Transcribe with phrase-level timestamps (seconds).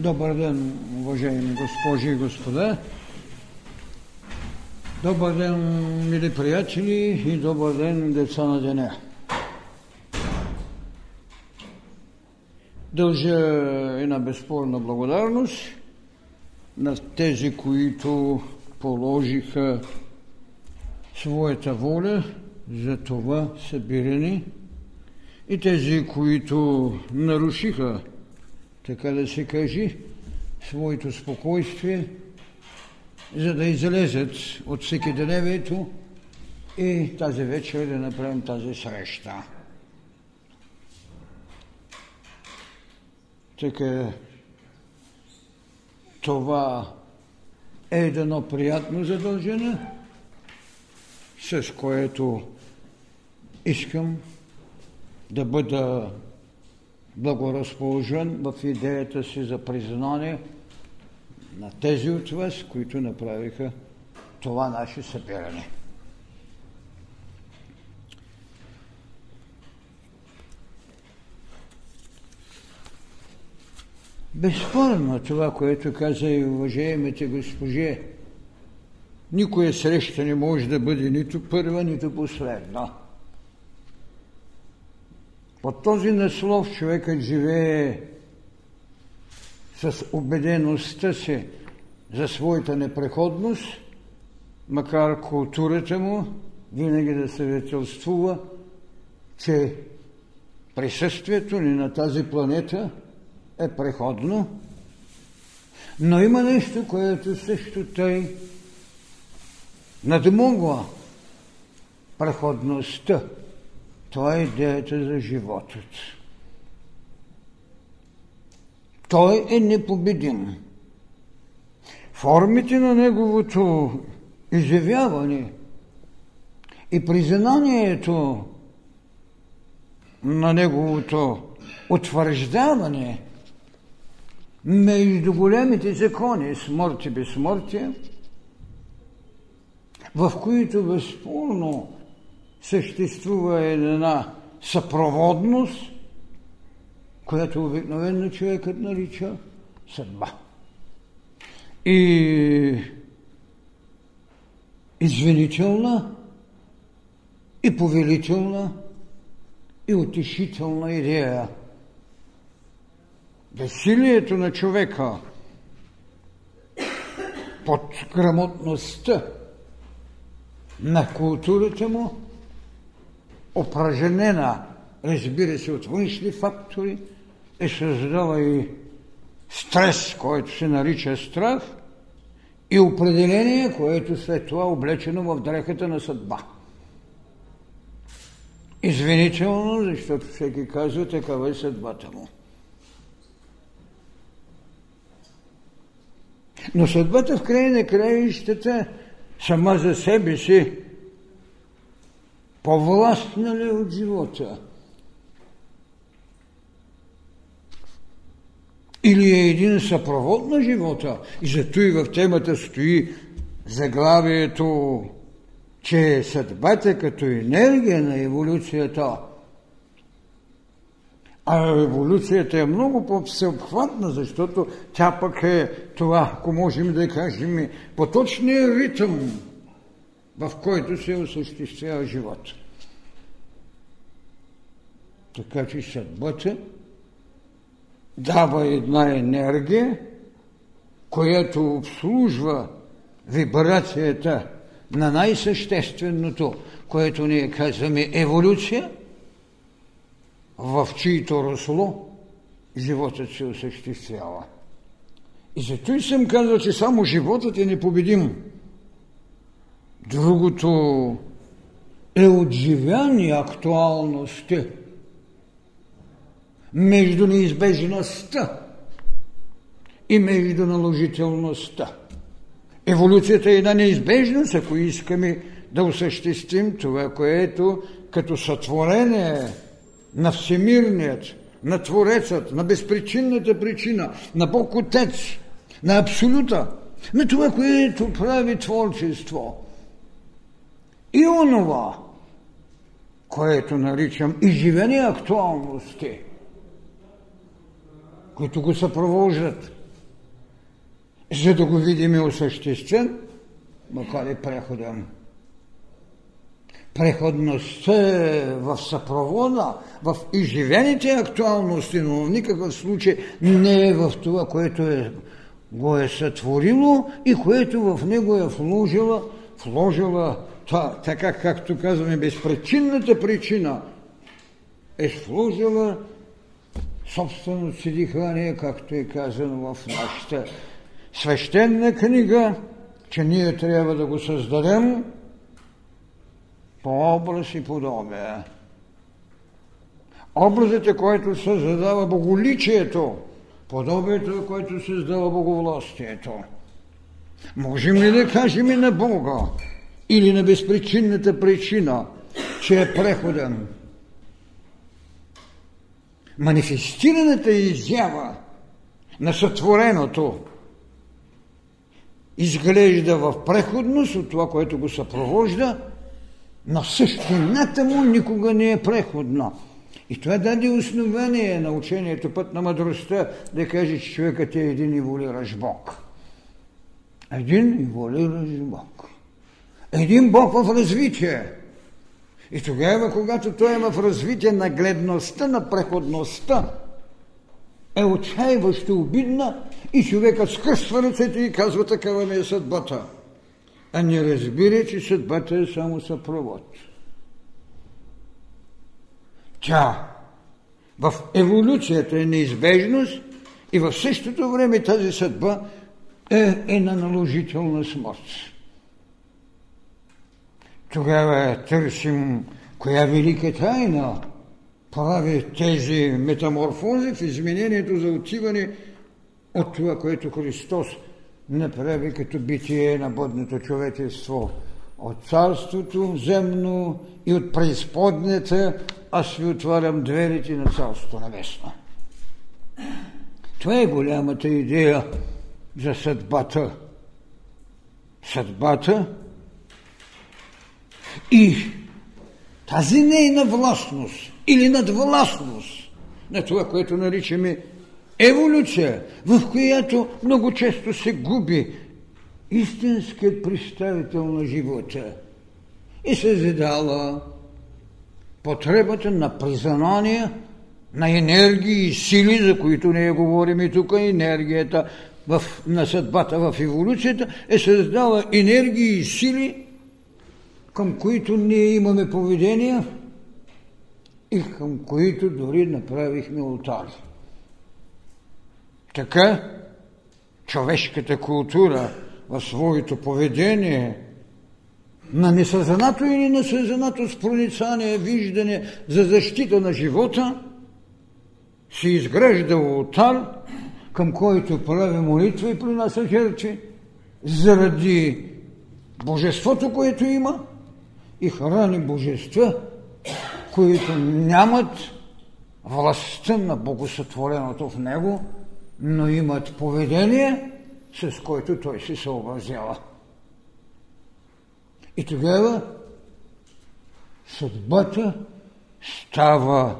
[0.00, 2.76] Добър ден, уважаеми госпожи и господа.
[5.02, 5.54] Добър ден,
[6.10, 8.96] мили приятели и добър ден, деца на деня.
[12.92, 13.38] Дължа
[14.02, 15.58] една безспорна благодарност
[16.78, 18.40] на тези, които
[18.78, 19.80] положиха
[21.14, 22.24] своята воля
[22.72, 24.42] за това събиране
[25.48, 28.00] и тези, които нарушиха
[28.90, 29.96] така да се каже,
[30.68, 32.06] своето спокойствие,
[33.36, 34.30] за да излезат
[34.66, 35.90] от всеки деневието
[36.78, 39.42] и тази вечер да направим тази среща.
[43.60, 44.12] Така,
[46.20, 46.92] това
[47.90, 49.76] е едно приятно задължение,
[51.40, 52.48] с което
[53.64, 54.16] искам
[55.30, 56.10] да бъда
[57.16, 60.38] благоразположен в идеята си за признание
[61.58, 63.72] на тези от вас, които направиха
[64.40, 65.68] това наше събиране.
[74.34, 77.98] Безспорно това, което каза и уважаемите госпожи,
[79.32, 82.99] никоя среща не може да бъде нито първа, нито последна.
[85.62, 88.00] Под този наслов човекът живее
[89.76, 91.46] с убедеността си
[92.14, 93.64] за своята непреходност,
[94.68, 96.26] макар културата му
[96.72, 98.38] винаги да свидетелствува,
[99.38, 99.74] че
[100.74, 102.90] присъствието ни на тази планета
[103.58, 104.58] е преходно,
[106.00, 108.36] но има нещо, което също тъй
[110.04, 110.86] надмогва
[112.18, 113.22] преходността
[114.10, 115.84] това е идеята за животът.
[119.08, 120.56] Той е непобедим.
[122.12, 123.90] Формите на неговото
[124.52, 125.52] изявяване
[126.92, 128.44] и признанието
[130.24, 131.42] на неговото
[131.90, 133.22] утвърждаване
[134.64, 137.92] между големите закони, смърт и безсмъртие,
[140.14, 141.99] в които безспорно
[142.60, 145.92] съществува една съпроводност,
[147.24, 149.36] която обикновено човекът нарича
[149.94, 150.34] съдба.
[151.84, 152.82] И
[155.00, 156.14] извинителна,
[157.62, 158.72] и повелителна,
[159.88, 161.48] и утешителна идея.
[163.52, 165.20] Безсилието на човека
[167.66, 169.26] под грамотността
[170.80, 172.29] на културата му
[173.54, 174.62] упражнена,
[175.04, 176.98] разбира се, от външни фактори,
[177.60, 178.68] е създала и
[179.50, 181.62] стрес, който се нарича страх,
[182.70, 186.38] и определение, което след това облечено в дрехата на съдба.
[188.82, 192.28] Извинително, защото всеки казва, такава е съдбата му.
[196.74, 198.86] Но съдбата в край на краищата
[199.46, 200.72] сама за себе си
[202.62, 204.58] по-властна ли от живота?
[209.04, 211.18] Или е един съпровод на живота?
[211.42, 213.14] И зато и в темата стои
[213.66, 215.02] заглавието,
[215.82, 219.16] че съдбата като енергия на еволюцията,
[221.46, 228.78] а еволюцията е много по-всеобхватна, защото тя пък е това, ако можем да кажем, поточния
[228.78, 229.30] ритъм
[230.40, 232.48] в който се осъществява живот.
[235.36, 236.56] Така че съдбата
[238.18, 240.00] дава една енергия,
[241.10, 242.68] която обслужва
[243.28, 244.46] вибрацията
[244.90, 246.54] на най-същественото,
[246.88, 248.90] което ние казваме еволюция,
[250.58, 252.08] в чието росло
[252.76, 254.44] животът се осъществява.
[255.56, 258.49] И зато и съм казал, че само животът е непобедим.
[260.10, 261.16] Другото
[262.14, 264.64] е отживяни актуалности
[266.74, 268.60] между неизбежността
[270.08, 271.92] и между наложителността.
[272.86, 275.38] Еволюцията е една неизбежност, ако искаме
[275.72, 279.38] да осъществим това, което като сътворение
[280.14, 281.24] на всемирният,
[281.64, 285.14] на Творецът, на безпричинната причина, на Бог Отец,
[285.82, 286.66] на Абсолюта,
[287.14, 289.66] на това, което прави творчество–
[291.12, 291.98] и онова,
[293.28, 296.20] което наричам изживени актуалности,
[298.34, 299.72] които го съпровождат
[301.32, 303.18] за да го видим осъществен,
[303.90, 305.06] макар и преходен.
[306.94, 314.46] Преходността е в съпровода, в изживените актуалности, но в никакъв случай не е в това,
[314.46, 315.12] което е,
[315.72, 319.22] го е сътворило и което в него е вложила,
[319.66, 320.36] вложила
[320.70, 323.82] та, така както казваме, безпричинната причина
[324.98, 325.98] е вложила
[327.06, 330.44] собственото си дихание, както е казано в нашата
[331.12, 332.54] свещена книга,
[333.10, 335.04] че ние трябва да го създадем
[336.82, 338.34] по образ и подобие.
[340.34, 343.16] Образът е, който създава боголичието,
[343.68, 346.32] подобието е, което създава боговластието.
[347.56, 349.40] Можем ли да кажем и на Бога
[350.10, 352.06] или на безпричинната причина,
[352.62, 353.66] че е преходен?
[356.38, 358.36] Манифестираната изява
[359.20, 360.40] на сътвореното
[362.38, 365.78] изглежда в преходност от това, което го съпровожда,
[366.66, 369.52] но същината му никога не е преходна.
[370.10, 374.98] И това даде основание на учението път на мъдростта да каже, че човекът е един
[374.98, 376.02] еволиращ Бог.
[377.32, 379.10] Един еволиращ Бог.
[379.92, 381.52] Един Бог в развитие.
[382.52, 386.70] И тогава, когато той е в развитие на гледността, на преходността,
[387.96, 393.02] е отчаиващо обидна и човекът скъсва ръцете и казва такава ми е съдбата.
[393.92, 396.72] А не разбира, че съдбата е само съпровод.
[399.60, 400.06] Тя
[400.98, 403.22] в еволюцията е неизбежност
[403.72, 405.60] и в същото време тази съдба
[406.30, 408.18] е, е на наложителна смърт.
[410.92, 412.46] Тогава търсим
[412.78, 414.20] коя велика тайна
[414.90, 418.70] прави тези метаморфози в изменението за отиване
[419.54, 420.86] от това, което Христос
[421.50, 424.50] направи като битие на бъдното човечество.
[424.98, 428.78] От царството земно и от преизподнята
[429.12, 431.72] аз ви отварям дверите на царството небесно.
[433.58, 435.06] Това е голямата идея
[435.76, 436.76] за съдбата.
[438.22, 439.06] Съдбата
[441.30, 441.56] и
[442.68, 445.90] тази нейна властност или надвластност
[446.30, 447.58] на това, което наричаме
[448.18, 451.66] еволюция, в която много често се губи
[452.50, 455.04] истинският представител на живота
[456.04, 457.22] и се задала
[458.42, 460.30] потребата на признание
[460.94, 464.84] на енергии и сили, за които ние говорим и тук, енергията
[465.28, 469.66] в, на съдбата в еволюцията е създала енергии и сили,
[470.74, 472.86] към които ние имаме поведения
[474.30, 476.92] и към които дори направихме ултари.
[478.94, 479.50] Така
[480.46, 481.90] човешката култура
[482.28, 483.98] в своето поведение
[485.12, 490.42] на несъзнато или несъзнато с проницание, виждане за защита на живота,
[491.72, 493.26] се изгражда ултар,
[493.92, 496.60] към който прави молитва и принася жертви,
[497.24, 498.24] заради
[499.04, 500.40] божеството, което има
[501.20, 502.54] и храни божества,
[503.54, 504.70] които нямат
[505.64, 508.24] властта на богосътвореното в него,
[508.80, 510.50] но имат поведение,
[511.00, 512.78] с което той се съобразява.
[514.96, 515.62] И тогава
[517.38, 518.14] съдбата
[518.82, 519.76] става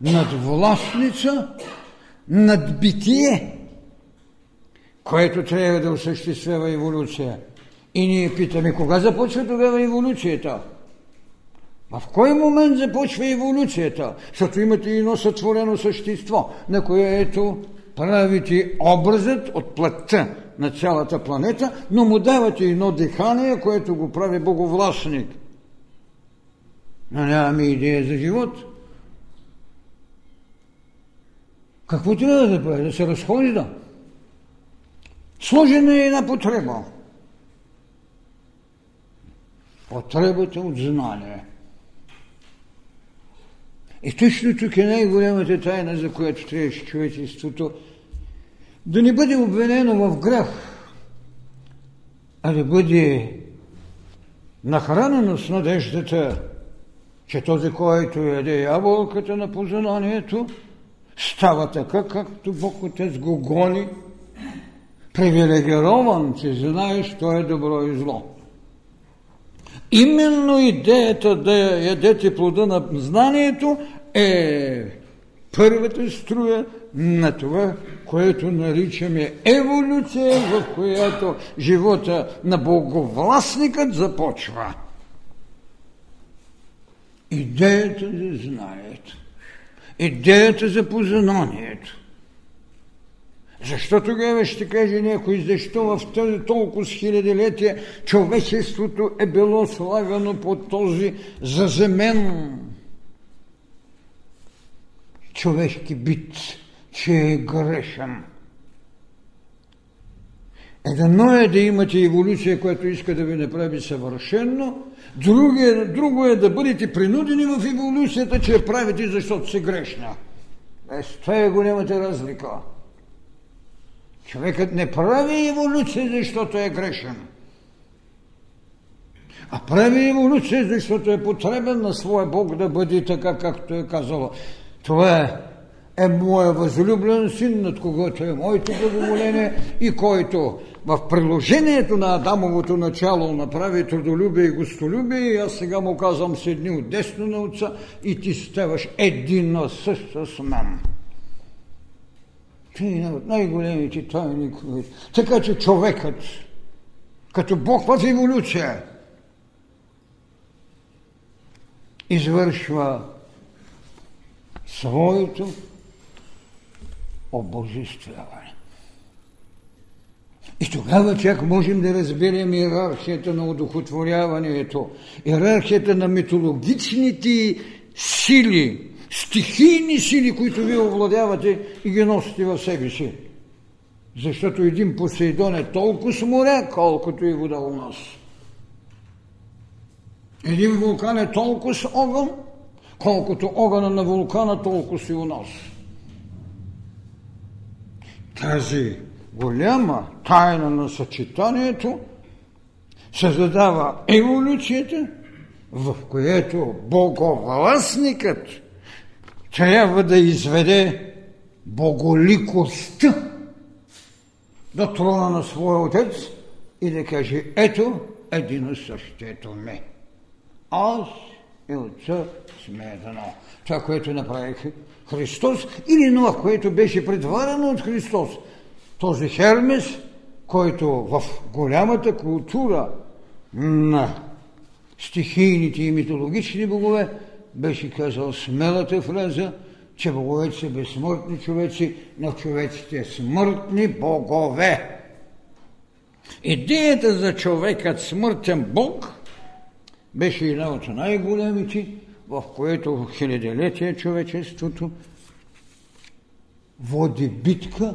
[0.00, 1.48] надвластница
[2.28, 3.58] над битие,
[5.04, 7.38] което трябва да осъществява еволюция.
[7.94, 10.60] И ние питаме, кога започва тогава еволюцията?
[11.92, 14.14] В кой момент започва еволюцията?
[14.28, 17.62] Защото имате едно сътворено същество, на което
[17.96, 24.38] правите образът от плътта на цялата планета, но му давате едно дихание, което го прави
[24.38, 25.28] боговластник.
[27.10, 28.56] Но нямаме идея за живот.
[31.86, 32.84] Какво трябва да прави?
[32.84, 33.66] Да се разхожда.
[35.40, 36.84] Сложена е една потреба.
[39.88, 41.44] Потребата от знание.
[44.02, 47.70] И точно тук е най-голямата тайна, за която трябваше човечеството
[48.86, 50.48] да не бъде обвинено в грях,
[52.42, 53.36] а да бъде
[54.64, 56.42] нахранено с надеждата,
[57.26, 60.46] че този, който яде ябълката на познанието,
[61.16, 63.88] става така, както Бог Отец го гони,
[65.14, 68.36] привилегирован, че знаеш, що е добро и зло.
[69.92, 71.52] Именно идеята да
[71.84, 73.78] ядете плода на знанието
[74.14, 74.84] е
[75.56, 77.72] първата струя на това,
[78.06, 84.74] което наричаме еволюция, в която живота на боговластникът започва.
[87.30, 89.16] Идеята за знанието,
[89.98, 92.01] идеята за познанието.
[93.64, 100.56] Защо тогава ще каже някой, защо в този толкова хилядилетие човечеството е било слагано по
[100.56, 102.58] този заземен
[105.34, 106.34] човешки бит,
[106.92, 108.24] че е грешен.
[110.86, 116.36] Едно е да имате еволюция, която иска да ви направи съвършенно, друго е, друго е
[116.36, 120.08] да бъдете принудени в еволюцията, че я правите, защото се грешна.
[121.02, 122.48] С това е голямата разлика.
[124.26, 127.16] Човекът не прави еволюция, защото е грешен.
[129.50, 134.30] А прави еволюция, защото е потребен на своя Бог да бъде така, както е казала.
[134.82, 135.34] Това е,
[136.04, 142.76] е моя възлюблен син, над когото е моето благоволение и който в приложението на Адамовото
[142.76, 147.72] начало направи трудолюбие и гостолюбие и аз сега му казвам седни от десно на отца
[148.04, 150.91] и ти ставаш един на също с мен.
[152.76, 154.50] Това е от най-големите тайни.
[155.14, 156.14] Така че човекът,
[157.32, 158.82] като Бог в еволюция,
[162.10, 163.04] извършва
[164.66, 165.52] своето
[167.32, 168.54] обожествяване.
[170.60, 174.90] И тогава чак можем да разберем иерархията на удохотворяването,
[175.24, 177.58] иерархията на митологичните
[177.96, 183.12] сили, стихийни сили, които вие овладявате и ги носите в себе си.
[184.22, 187.96] Защото един Посейдон е толкова с море, колкото и вода у нас.
[190.44, 192.30] Един вулкан е толкова с огън,
[192.98, 195.46] колкото огъна на вулкана, толкова си у нас.
[198.40, 198.96] Тази
[199.32, 201.98] голяма тайна на съчетанието
[203.12, 205.08] създава еволюцията,
[205.72, 208.61] в което боговластникът
[209.52, 211.12] трябва да изведе
[211.66, 213.14] боголикостта
[214.74, 216.14] до трона на своя отец
[216.80, 219.82] и да каже, ето един и същото ме.
[220.70, 221.08] Аз
[221.70, 222.24] и отца
[222.64, 223.34] сме едно.
[223.66, 224.56] Това, което направих
[225.10, 228.30] Христос или това, което беше предварено от Христос.
[228.98, 229.98] Този Хермес,
[230.46, 232.88] който в голямата култура
[233.54, 234.14] на
[234.98, 237.08] стихийните и митологични богове
[237.54, 239.52] беше казал смелата фраза,
[239.96, 244.98] че боговете са безсмъртни човеци, но човеците смъртни богове.
[246.44, 249.12] Идеята за човекът смъртен бог
[250.14, 251.86] беше една от най-големите,
[252.28, 254.90] в което хилядолетие човечеството
[256.80, 257.94] води битка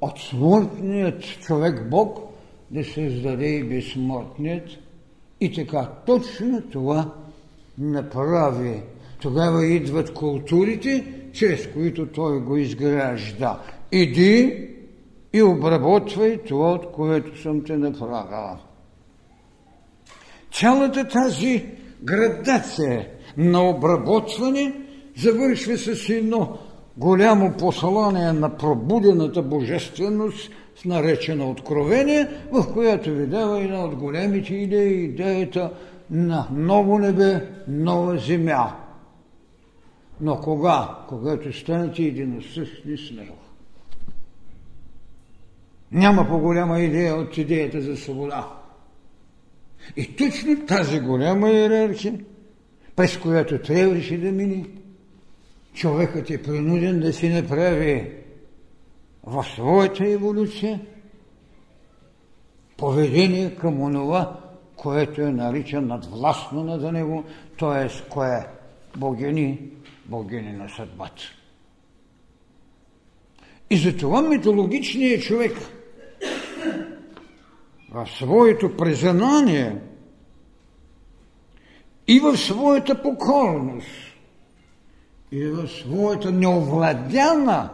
[0.00, 2.18] от смъртният човек Бог
[2.70, 4.68] да създаде и безсмъртният.
[5.40, 7.14] И така точно това
[7.78, 8.82] направи.
[9.20, 13.60] Тогава идват културите, чрез които той го изгражда.
[13.92, 14.68] Иди
[15.32, 18.58] и обработвай това, от което съм те направила.
[20.52, 21.64] Цялата тази
[22.02, 24.74] градация на обработване
[25.16, 26.58] завършва с едно
[26.96, 30.50] голямо послание на пробудената божественост,
[30.84, 35.70] наречена откровение, в която ви дава една от големите идеи, идеята
[36.12, 38.76] на ново небе, нова земя.
[40.20, 40.98] Но кога?
[41.08, 43.36] Когато станете единосъщни с него.
[45.92, 48.48] Няма по-голяма идея от идеята за свобода.
[49.96, 52.20] И точно тази голяма иерархия,
[52.96, 54.64] през която трябваше да мине,
[55.74, 58.10] човекът е принуден да си направи
[59.24, 60.80] в своята еволюция
[62.76, 64.40] поведение към онова,
[64.82, 67.24] което е наричан надвластно над него,
[67.58, 68.10] т.е.
[68.10, 68.46] кое е
[68.98, 69.60] богини,
[70.06, 71.22] богини на съдбата.
[73.70, 75.52] И затова митологичният човек
[77.90, 79.76] в своето признание
[82.08, 83.88] и в своята покорност
[85.32, 87.70] и в своята неовладяна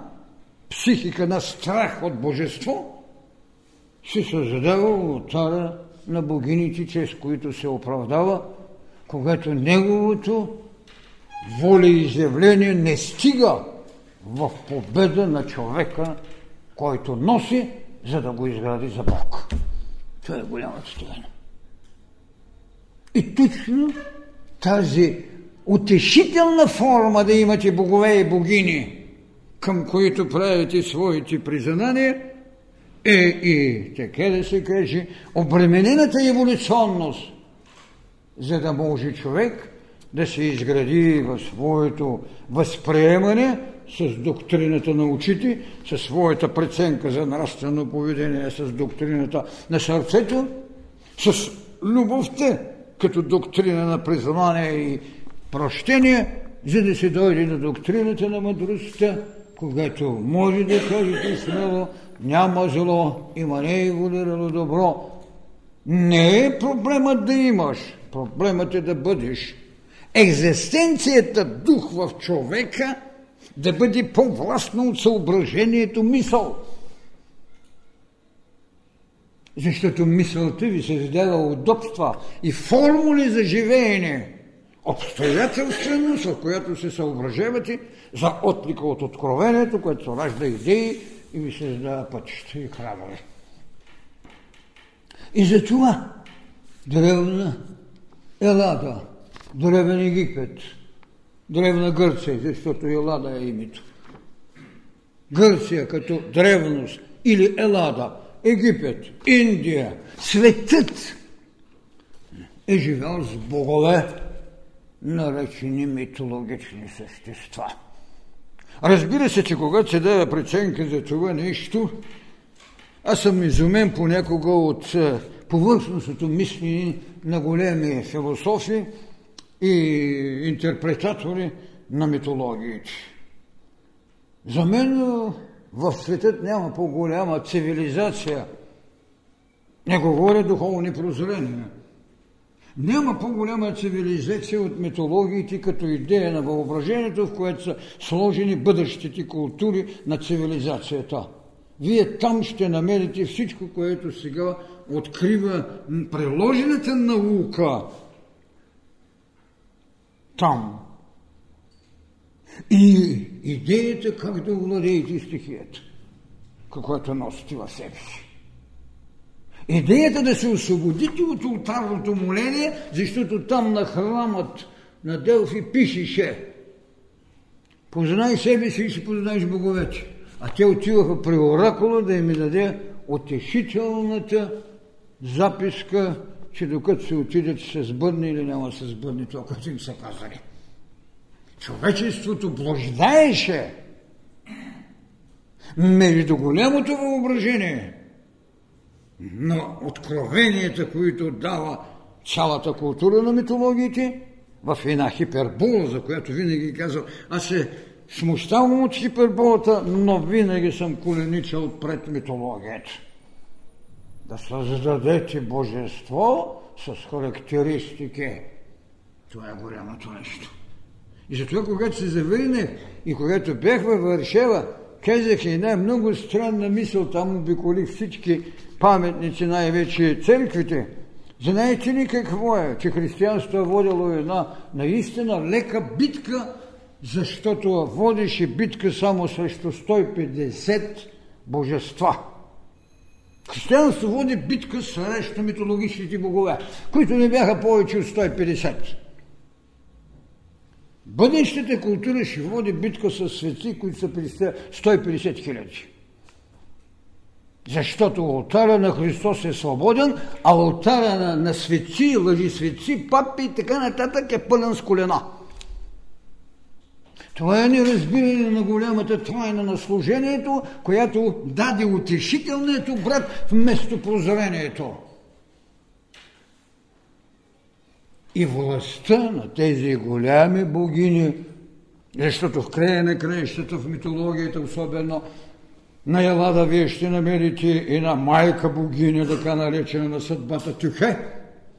[0.71, 3.05] психика на страх от божество,
[4.13, 8.43] се създава ултара на богините, чрез които се оправдава,
[9.07, 10.57] когато неговото
[11.61, 13.65] волеизявление не стига
[14.27, 16.17] в победа на човека,
[16.77, 17.69] който носи,
[18.07, 19.49] за да го изгради за Бог.
[20.23, 21.27] Това е голямата тайна.
[23.15, 23.93] И точно
[24.61, 25.25] тази
[25.67, 29.05] утешителна форма да имате богове и богини,
[29.61, 32.23] към които правите своите признания,
[33.09, 37.33] е и, така да се каже, обременената еволюционност,
[38.39, 39.73] за да може човек
[40.13, 43.59] да се изгради в своето възприемане
[43.99, 50.47] с доктрината на очите, със своята преценка за нравствено поведение, с доктрината на сърцето,
[51.19, 51.33] с
[51.83, 52.59] любовта
[52.99, 55.01] като доктрина на признание и
[55.51, 56.27] прощение,
[56.67, 59.17] за да се дойде до доктрината на мъдростта,
[59.57, 61.89] когато може да кажете смело,
[62.21, 65.11] няма зло, има не еволюирано добро.
[65.87, 67.79] Не е проблемът да имаш,
[68.13, 69.55] проблемът е да бъдеш.
[70.15, 72.97] Екзистенцията дух в човека
[73.57, 76.57] да бъде по-властна от съображението мисъл.
[79.57, 84.33] Защото мисълта ви създава удобства и формули за живеене,
[84.85, 87.79] обстоятелственост, в която се съображавате
[88.15, 91.01] за отлика от откровението, което се ражда идеи
[91.33, 93.23] и ви създава пътища и храмове.
[95.35, 96.13] И затова
[96.87, 97.57] древна
[98.41, 99.01] Елада,
[99.55, 100.59] древен Египет,
[101.51, 103.83] древна Гърция, защото Елада е името.
[105.33, 111.17] Гърция като древност или Елада, Египет, Индия, светът
[112.67, 114.07] е живял с богове,
[115.03, 117.67] наречени митологични същества.
[118.85, 121.91] Разбира се, че когато се дава преценка за това нещо,
[123.05, 125.19] аз съм изумен понякога от е,
[125.49, 128.85] повърхностното мисли на големи философи
[129.63, 129.75] и
[130.45, 131.51] интерпретатори
[131.91, 132.91] на митологиите.
[134.47, 135.33] За мен е,
[135.73, 138.45] в светът няма по-голяма цивилизация.
[139.87, 141.65] Не говоря духовни прозрения.
[142.79, 150.01] Няма по-голяма цивилизация от митологиите като идея на въображението, в което са сложени бъдещите култури
[150.07, 151.29] на цивилизацията.
[151.81, 154.57] Вие там ще намерите всичко, което сега
[154.93, 155.65] открива
[156.11, 157.83] приложената наука.
[160.37, 160.79] Там.
[162.71, 165.81] И идеята как да овладеете стихията,
[166.73, 168.28] каквато носите в себе си.
[169.69, 174.67] Идеята да се освободите от ултарното моление, защото там на храмът
[175.05, 176.45] на Делфи пишеше
[177.91, 180.07] Познай себе си и си познаеш боговете.
[180.41, 182.79] А те отиваха при оракула да им даде
[183.09, 184.53] отешителната
[185.23, 186.21] записка,
[186.53, 189.95] че докато се отидат, ще се сбъдне или няма се сбъдне това, което им са
[189.95, 190.41] казали.
[191.61, 193.75] Човечеството блуждаеше
[195.77, 197.95] между голямото въображение
[199.21, 201.79] на откровенията, които дава
[202.35, 204.21] цялата култура на митологиите,
[204.65, 207.71] в една хипербола, за която винаги казвам, аз се
[208.09, 212.91] смущавам от хиперболата, но винаги съм коленичал пред митологията.
[214.25, 218.41] Да създадете божество с характеристики.
[219.29, 220.55] Това е голямото нещо.
[221.31, 222.77] И затова, когато се завърне
[223.07, 224.67] и когато бях във Варшева,
[225.05, 228.41] казах една много странна мисъл, там обиколих всички
[228.81, 230.87] паметници, най-вече църквите.
[231.45, 232.77] Знаете ли какво е?
[232.81, 236.55] Че християнството е водило една наистина лека битка,
[237.03, 240.99] защото водеше битка само срещу 150
[241.47, 242.19] божества.
[243.51, 246.59] Християнството води битка срещу митологичните богове,
[246.93, 248.75] които не бяха повече от 150.
[251.09, 255.87] Бъдещата култура ще води битка с светци, които са 150 хиляди.
[257.71, 263.55] Защото алтара на Христос е свободен, а алтара на, на светци, лъжи светци, папи и
[263.55, 265.23] така нататък е пълен с колена.
[267.35, 274.93] Това е неразбиране на голямата тайна на служението, която даде утешителнието брат вместо прозрението.
[278.35, 281.35] И властта на тези голями богини,
[282.19, 285.23] защото в края на краищата в митологията особено
[286.07, 291.17] на Елада вие ще намерите и на майка богиня, така наречена на съдбата Тюхе,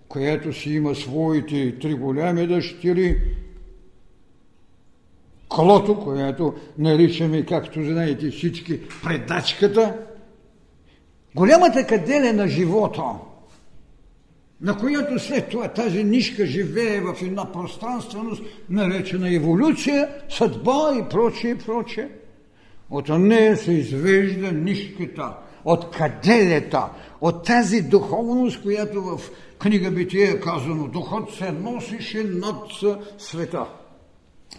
[0.08, 3.22] която си има своите три голями дъщери,
[5.50, 9.98] Клото, която наричаме, както знаете всички, предачката,
[11.36, 13.04] голямата каделя на живота–
[14.62, 21.58] на която след това тази нишка живее в една пространственост, наречена еволюция, съдба и прочее,
[21.58, 22.08] прочее.
[22.90, 25.34] От нея се извежда нишката,
[25.66, 26.90] от каделета,
[27.22, 29.20] от тази духовност, която в
[29.60, 32.64] книга Битие е казано, духът се носише над
[33.18, 33.66] света.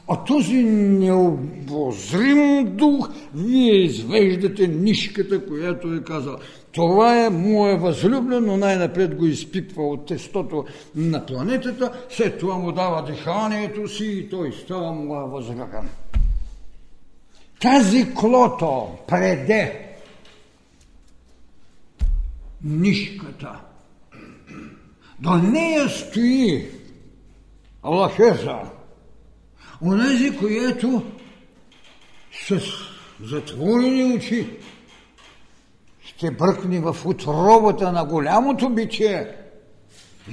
[0.09, 6.37] А този необозрим дух, вие извеждате нишката, която е казал.
[6.73, 12.73] Това е мое възлюблен, но най-напред го изпипва от тестото на планетата, след това му
[12.73, 15.89] дава диханието си и той става моя възлюблен.
[17.61, 19.91] Тази клото преде
[22.65, 23.61] нишката.
[25.19, 26.69] До нея стои
[27.85, 28.59] лахеза,
[29.83, 31.03] онези, което
[32.49, 32.61] с
[33.23, 34.47] затворени очи
[36.21, 39.29] ще бръкне в отробата на голямото битие,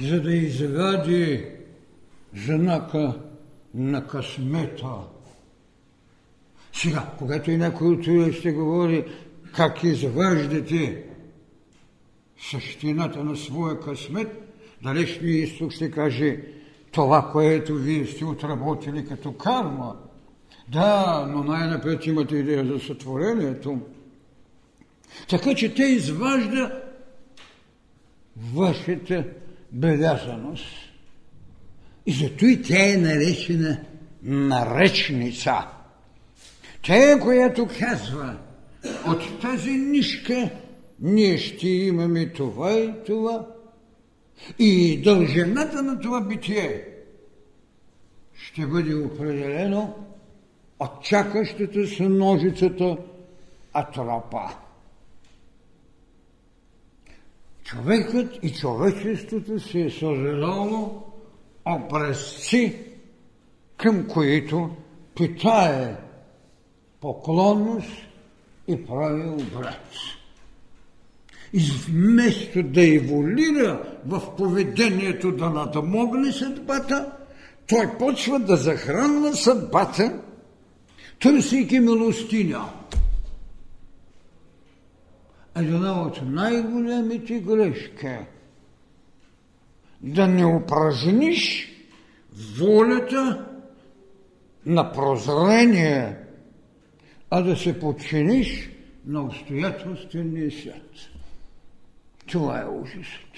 [0.00, 1.44] за да извади
[2.46, 3.20] знака
[3.74, 4.94] на късмета.
[6.72, 9.04] Сега, когато и някой от ще говори
[9.54, 11.04] как изваждате
[12.50, 16.40] същината на своя късмет, далечния изток ще каже
[16.92, 19.96] това, което вие сте отработили като карма.
[20.68, 23.80] Да, но най-напред имате идея за сътворението.
[25.28, 26.82] Така че те изважда
[28.54, 29.24] вашата
[29.72, 30.66] белязаност.
[32.06, 33.80] И зато и тя е наречена
[34.22, 35.54] наречница.
[36.82, 38.36] Тя е, която казва,
[39.06, 40.50] от тази нишка
[41.00, 43.46] ние ще имаме това и това.
[44.58, 46.84] И дължината на това битие
[48.34, 49.94] ще бъде определено
[50.80, 52.96] от чакащата се ножицата
[53.72, 54.67] атропа.
[57.68, 61.02] Човекът и човечеството се е създало
[61.66, 62.76] образци,
[63.76, 64.70] към които
[65.16, 65.96] питае
[67.00, 67.92] поклонност
[68.68, 69.94] и прави обрат.
[71.52, 77.12] И вместо да еволира в поведението да надмогне съдбата,
[77.68, 80.20] той почва да захранва съдбата,
[81.20, 82.64] търсейки милостиня.
[85.58, 88.16] Една от най-големите грешки
[90.00, 91.68] да не упражниш
[92.58, 93.46] волята
[94.66, 96.16] на прозрение,
[97.30, 98.70] а да се подчиниш
[99.06, 100.92] на обстоятелствения свят.
[102.26, 103.34] Това е ужасът.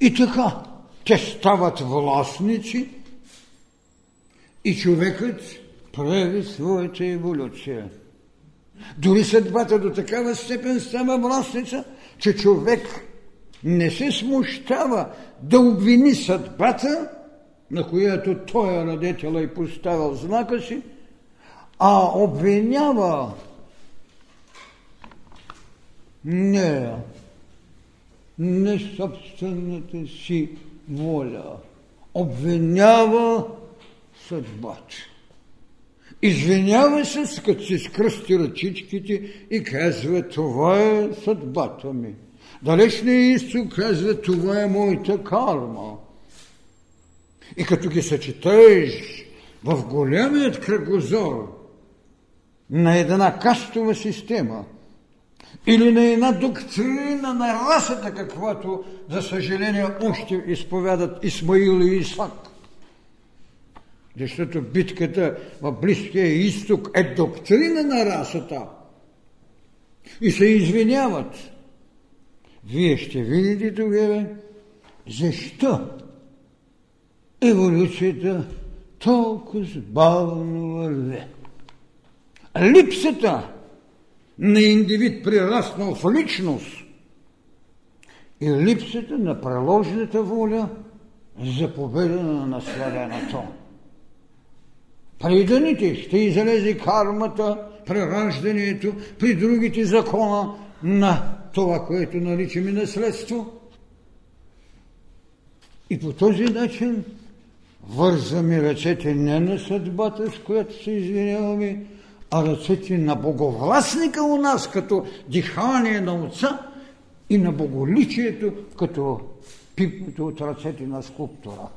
[0.00, 0.62] И така,
[1.06, 2.88] те стават властници
[4.64, 5.42] и човекът
[5.92, 7.90] прави своята еволюция.
[8.98, 11.84] Дори съдбата до такава степен става властница,
[12.18, 13.06] че човек
[13.64, 15.08] не се смущава
[15.42, 17.10] да обвини съдбата,
[17.70, 20.82] на която той е радетел и поставил знака си,
[21.78, 23.32] а обвинява
[26.24, 26.92] не,
[28.38, 30.50] не собствената си
[30.88, 31.56] воля.
[32.14, 33.44] Обвинява
[34.28, 35.09] съдбата.
[36.22, 39.12] Извинява се, като си скръсти ръчичките
[39.50, 42.14] и казва, това е съдбата ми.
[42.62, 45.96] Далечният изток казва, това е моята карма.
[47.56, 49.24] И като ги съчетаеш
[49.64, 51.66] в големият кръгозор
[52.70, 54.64] на една кастова система–
[55.66, 62.49] или на една доктрина на расата, каквато, за съжаление, още изповядат Исмаил и Исак.
[64.18, 68.66] Защото битката в Близкия изток е доктрина на расата.
[70.20, 71.34] И се извиняват.
[72.64, 74.26] Вие ще видите тогава
[75.08, 75.80] защо
[77.40, 78.46] еволюцията
[78.98, 81.22] толкова бавно върви.
[82.60, 83.52] Липсата
[84.38, 86.84] на индивид прераснал в личност
[88.40, 90.68] и липсата на преложената воля
[91.58, 93.42] за победа на наследеното.
[95.20, 103.52] При дъните ще излезе кармата, прераждането, при другите закона на това, което наричаме наследство.
[105.90, 107.04] И по този начин
[107.88, 111.84] вързаме ръцете не на съдбата, с която се извиняваме,
[112.30, 116.66] а ръцете на боговластника у нас като дихание на отца
[117.30, 119.20] и на боголичието като
[119.76, 121.68] пипнато от ръцете на скулптора.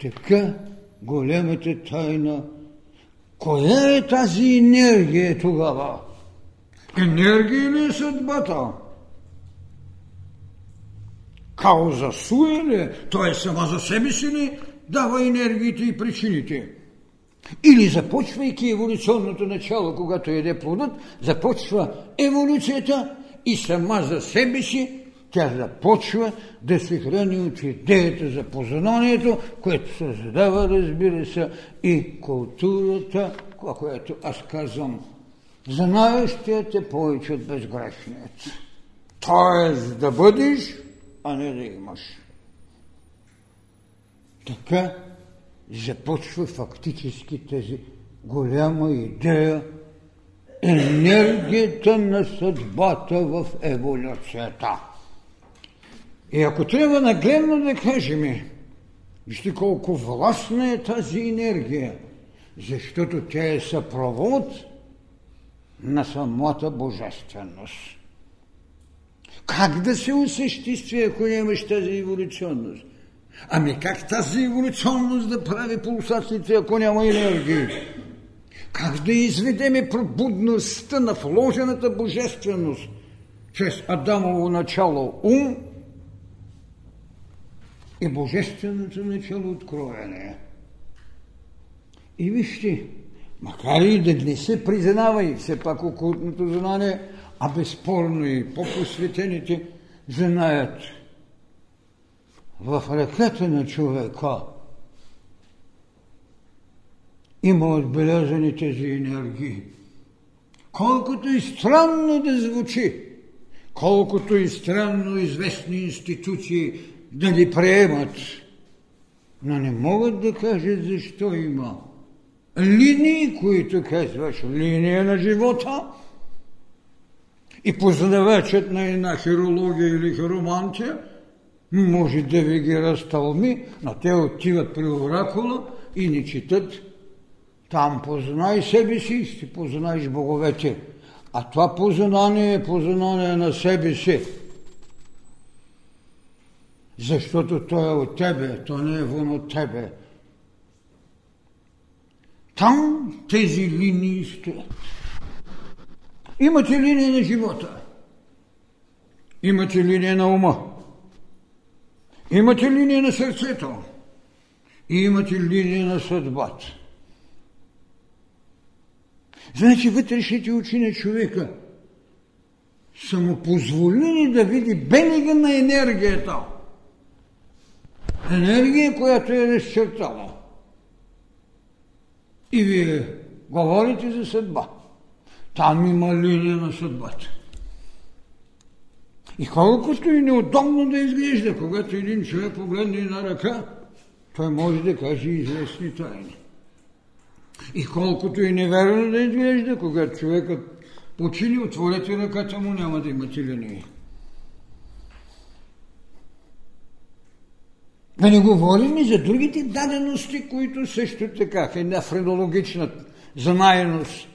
[0.00, 0.54] Така
[1.02, 2.42] големата тайна.
[3.38, 6.00] Коя е тази енергия тогава?
[6.98, 8.66] Енергия ли е съдбата?
[11.56, 12.88] Кауза суе ли?
[13.10, 14.58] Той е сама за себе си ли
[14.88, 16.68] дава енергиите и причините?
[17.64, 20.90] Или започвайки еволюционното начало, когато еде плодът,
[21.22, 24.99] започва еволюцията и сама за себе си
[25.30, 31.50] тя започва да се храни от идеята за познанието, което създава, разбира се,
[31.82, 35.00] и културата, която аз казвам,
[35.68, 38.50] знаещият е повече от безгрешният.
[39.20, 40.76] Тоест да бъдеш,
[41.24, 42.00] а не да имаш.
[44.46, 44.96] Така
[45.70, 47.78] започва фактически тази
[48.24, 49.64] голяма идея
[50.62, 54.89] енергията на съдбата в еволюцията.
[56.32, 58.40] И ако трябва нагледно да кажем,
[59.26, 61.94] вижте колко властна е тази енергия,
[62.68, 64.52] защото тя е съпровод
[65.82, 67.96] на самата божественост.
[69.46, 72.84] Как да се осъществи, ако нямаш тази еволюционност?
[73.48, 77.70] Ами как тази еволюционност да прави пулсациите, ако няма енергия?
[78.72, 82.88] Как да изведеме пробудността на вложената божественост
[83.52, 85.56] чрез Адамово начало ум
[88.00, 90.36] и божественото начало откроение?
[92.18, 92.86] И вижте,
[93.40, 97.00] макар и да не се признава и все пак окултното знание,
[97.38, 99.66] а безспорно и по-посветените
[100.08, 100.82] знаят–
[102.60, 104.40] в ръката на човека
[107.42, 109.62] има отбелязани тези енергии.
[110.72, 113.02] Колкото и странно да звучи,
[113.74, 116.80] колкото и странно известни институции
[117.12, 118.14] да ни приемат,
[119.42, 121.76] но не могат да кажат защо има
[122.58, 125.86] линии, които казваш линия на живота
[127.64, 130.98] и познавачът на една хирология или хиромантия–
[131.72, 135.62] може да ви ги разтълми, но те отиват при оракула
[135.96, 136.72] и ни четат
[137.70, 140.76] там познай себе си, ще познаеш боговете.
[141.32, 144.20] А това познание е познание на себе си.
[147.00, 149.92] Защото то е от тебе, то не е вън от тебе.
[152.54, 154.74] Там тези линии стоят.
[156.40, 157.80] Имате линия на живота.
[159.42, 160.72] Имате линия на ума.
[162.30, 163.82] Имате линия на сърцето
[164.88, 166.66] и имате линия на съдбата.
[169.56, 171.50] Значи вътрешните очи на човека
[173.08, 176.36] са му позволили да види белега на енергията.
[178.30, 180.32] Енергия, която е разчертала.
[182.52, 183.06] И вие
[183.50, 184.68] говорите за съдба.
[185.56, 187.30] Там има линия на съдбата.
[189.38, 193.64] И колкото и неудобно да изглежда, когато един човек погледне на ръка,
[194.36, 196.36] той може да каже известни тайни.
[197.74, 200.84] И колкото и неверно да изглежда, когато човекът
[201.18, 203.84] почини, отворете ръката му, няма да имате линии.
[208.20, 212.90] Да не говорим и за другите дадености, които също така, една френологична
[213.36, 214.28] знаеност,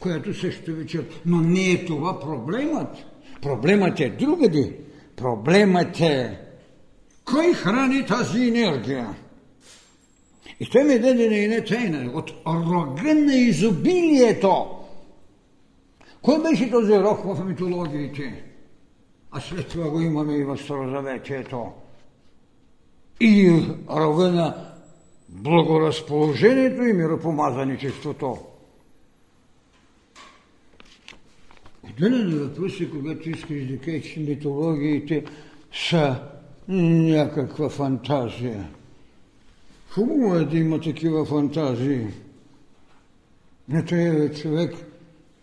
[0.00, 1.04] която също вечер.
[1.26, 2.96] Но не е това проблемът.
[3.42, 4.72] Проблемът е другади.
[5.16, 6.40] Проблемът е
[7.24, 9.08] кой храни тази енергия?
[10.60, 14.66] И той ми даде на една тайна от рога на изобилието.
[16.22, 18.42] Кой беше този рог в митологиите?
[19.30, 21.66] А след това го имаме и в Старозаветието.
[23.20, 24.54] И рога на
[25.28, 28.38] благоразположението и миропомазаничеството.
[31.90, 35.24] Отделен е въпроси, когато искаш да кажеш, че митологиите
[35.72, 36.20] са
[36.68, 38.68] някаква фантазия.
[39.90, 42.06] Хубаво е да има такива фантазии.
[43.68, 44.74] Но трябва човек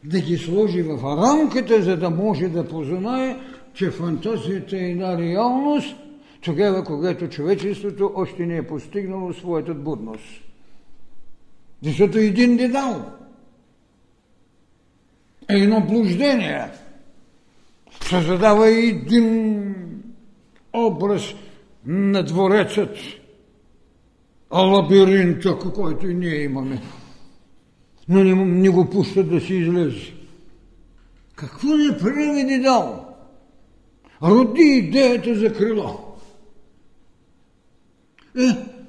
[0.03, 3.37] да ги сложи в рамката, за да може да познае,
[3.73, 5.95] че фантазията е една реалност,
[6.43, 10.43] тогава, когато човечеството още не е постигнало своята будност.
[11.83, 13.05] Защото един дедал
[15.49, 16.65] е едно блуждение.
[18.01, 19.75] Създава един
[20.73, 21.23] образ
[21.85, 22.97] на дворецът,
[24.51, 26.81] лабиринта, който и ние имаме.
[28.09, 30.13] Но не, не го пущат да си излезе.
[31.35, 33.05] Какво не прави Дедал?
[34.23, 36.02] Роди идеята за крило.
[38.37, 38.41] Е,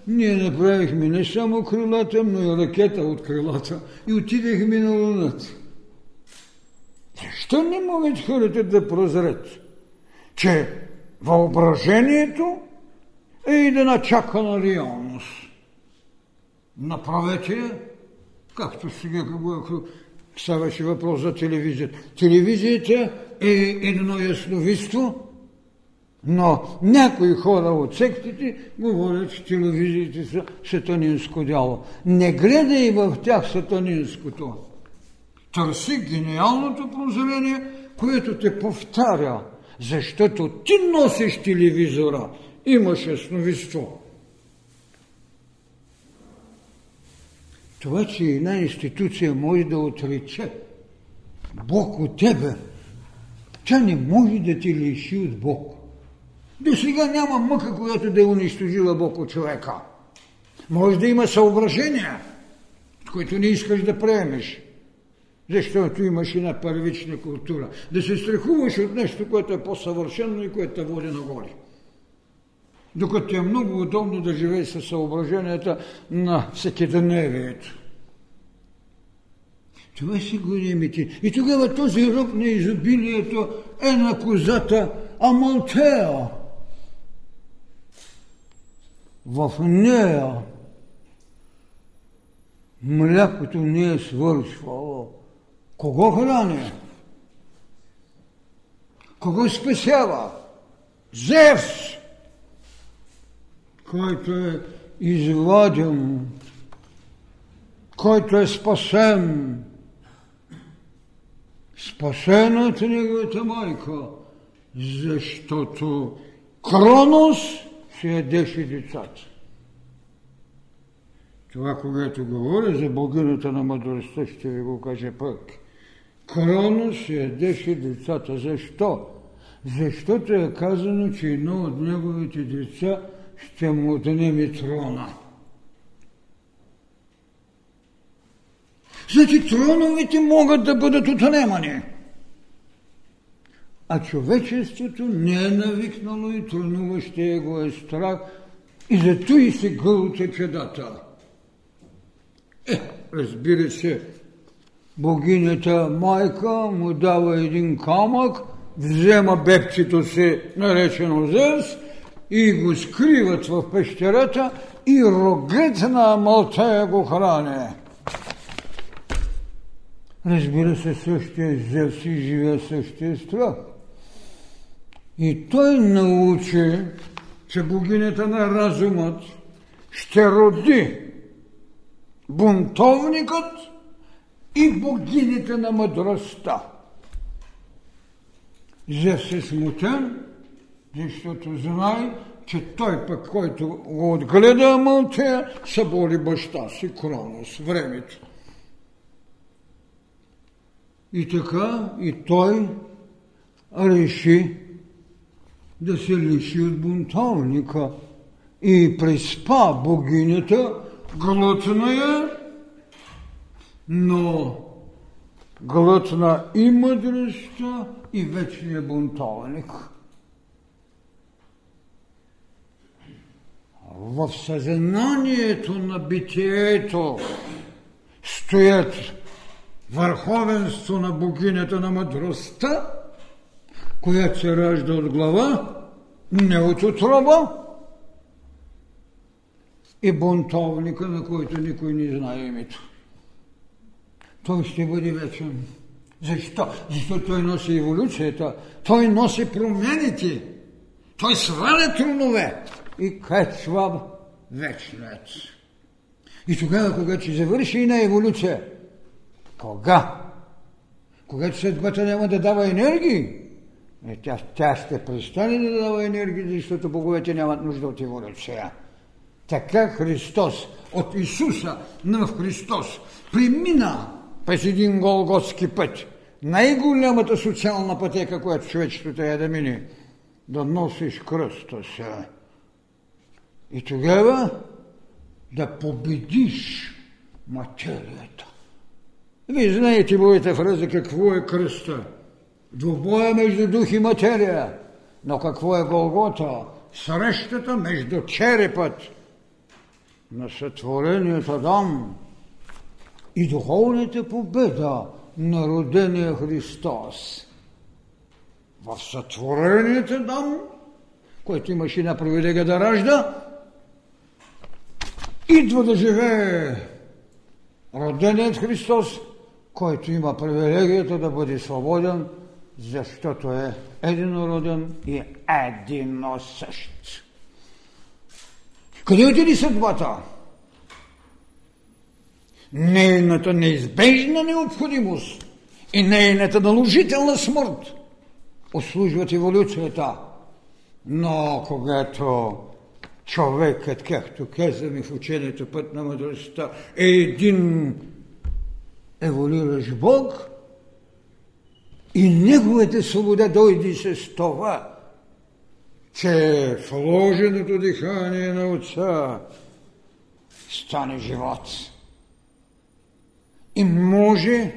[0.06, 5.44] ние направихме не само крилата, но и ракета от крилата и отидехме на Луната.
[7.22, 9.46] Защо не могат хората да прозрат,
[10.36, 10.68] че
[11.22, 12.58] въображението
[13.46, 15.28] е една чакана реалност?
[16.78, 17.72] Направете
[18.56, 19.86] както сега, когато
[20.36, 21.98] ставаше въпрос за телевизията.
[22.18, 23.52] Телевизията е
[23.82, 25.28] едно ясновидство,
[26.26, 31.82] Но някои хора от сектите говорят, че телевизиите са сатанинско дяло.
[32.06, 34.54] Не гледай в тях сатанинското.
[35.54, 37.62] Търси гениалното прозрение,
[37.96, 39.40] което те повтаря,
[39.80, 42.30] защото ти носиш телевизора,
[42.66, 44.00] имаш ясновиство.
[47.80, 50.50] Това, че една институция може да отрече
[51.64, 52.54] Бог от тебе,
[53.64, 55.73] тя не може да ти лиши от Бог.
[56.60, 59.72] До сега няма мъка, която да е унищожила Бог от човека.
[60.70, 62.20] Може да има съображения,
[63.12, 64.62] които не искаш да приемеш,
[65.50, 67.68] защото имаш една първична култура.
[67.92, 71.54] Да се страхуваш от нещо, което е по-съвършено и което те води нагоре.
[72.96, 75.78] Докато е много удобно да живееш със съображенията
[76.10, 77.78] на всекидневието.
[79.96, 81.20] Това си големите.
[81.22, 83.48] И тогава този роб на изобилието
[83.82, 86.28] е на козата Амалтея.
[89.26, 90.42] В нея
[92.82, 95.12] млякото не е свършвало.
[95.76, 96.72] Кого храни?
[99.18, 100.30] Кого спасява?
[101.12, 101.96] Зевс,
[103.90, 104.60] който е
[105.00, 106.28] изваден,
[107.96, 109.64] който е спасен,
[111.76, 114.00] спасена от неговата майка,
[114.76, 116.16] защото
[116.62, 117.63] Кронос
[118.00, 119.20] се ядеше децата.
[121.52, 125.52] Това, когато говоря за богинята на мъдростта, ще ви го кажа пък.
[126.26, 128.38] Кронос ядеше децата.
[128.38, 129.06] Защо?
[129.78, 133.00] Защото е казано, че едно от неговите деца
[133.36, 135.08] ще му отнеме трона.
[139.12, 141.82] Значи троновете могат да бъдат отнемани.
[143.88, 148.18] А човечеството не е навикнало и тронуващия го е страх
[148.90, 151.00] и зато и се гълча чедата.
[152.66, 152.80] Е,
[153.14, 154.00] разбира се,
[154.98, 158.36] богинята майка му дава един камък,
[158.78, 161.76] взема бебчето си, наречено Зевс,
[162.30, 164.50] и го скриват в пещерата
[164.86, 167.74] и рогът на Амалтея го хране.
[170.26, 173.54] Разбира се, същия Зевс и живее същия страх.
[175.18, 176.78] И той научи,
[177.48, 179.22] че богинята на разумът
[179.90, 181.00] ще роди
[182.28, 183.52] бунтовникът
[184.54, 186.62] и богинята на мъдростта.
[188.88, 190.24] Зевс е смутен,
[190.96, 192.14] защото знае,
[192.46, 198.20] че той пък, който го отгледа Амалтея, събори баща си Кронос, времето.
[201.12, 202.68] И така и той
[203.78, 204.56] реши
[205.84, 207.90] да се лиши от бунтовника
[208.62, 210.74] и преспа богинята,
[211.16, 212.30] глътна я,
[213.88, 214.56] но
[215.60, 219.72] глътна и мъдростта, и вечния бунтовник.
[223.96, 227.18] В съзнанието на битието
[228.22, 228.94] стоят
[229.92, 233.03] върховенство на богинята на мъдростта,
[234.04, 235.76] която се ражда от глава,
[236.32, 237.52] не от отроба,
[240.02, 242.82] и бунтовника, на който никой не знае името.
[244.42, 245.64] Той ще бъде вечен.
[246.22, 246.68] Защо?
[246.90, 250.42] Защото той носи еволюцията, той носи промените,
[251.16, 252.62] той сваля трунове
[252.98, 254.00] и качва
[254.50, 255.28] вечният.
[256.48, 258.62] И тогава, когато ще завърши и на еволюция,
[259.58, 260.20] кога?
[261.26, 263.43] Когато съдбата няма да дава енергии,
[264.22, 268.70] тя, тя ще престане да дава енергия, защото боговете нямат нужда от еволюция.
[269.48, 273.00] Така Христос, от Исуса на Христос,
[273.32, 274.12] премина
[274.46, 276.06] през един голготски път.
[276.42, 279.82] Най-голямата социална пътека, която човечеството е да мине,
[280.48, 282.28] да носиш кръста се.
[283.72, 284.50] И тогава
[285.52, 286.90] да победиш
[287.48, 288.46] материята.
[289.48, 292.04] Вие знаете моята фраза какво е кръста.
[292.74, 294.78] Двубоя между дух и материя.
[295.24, 296.64] Но какво е Голгота?
[296.92, 298.94] Срещата между черепът
[300.32, 302.16] на сътворението Адам
[303.36, 305.06] и духовната победа
[305.38, 307.46] на родения Христос.
[308.84, 310.54] В сътворението Адам,
[311.44, 313.34] който имаше една привилегия да ражда,
[315.48, 316.76] идва да живее
[317.94, 319.20] роденият Христос,
[319.74, 322.26] който има привилегията да бъде свободен
[322.78, 327.24] защото е единороден и единосъщ.
[329.04, 330.16] Къде отиде съдбата?
[332.72, 335.46] Нейната неизбежна необходимост
[335.92, 337.94] и нейната наложителна смърт
[338.74, 340.14] услужват еволюцията.
[341.06, 342.56] Но когато
[343.24, 347.94] човекът, както казваме в учението път на мъдростта, е един
[349.20, 350.53] еволюиращ Бог
[352.14, 354.96] и неговата свобода дойде с това,
[356.14, 359.40] че вложеното дихание на Отца
[360.70, 361.68] стане живот.
[363.76, 364.72] И може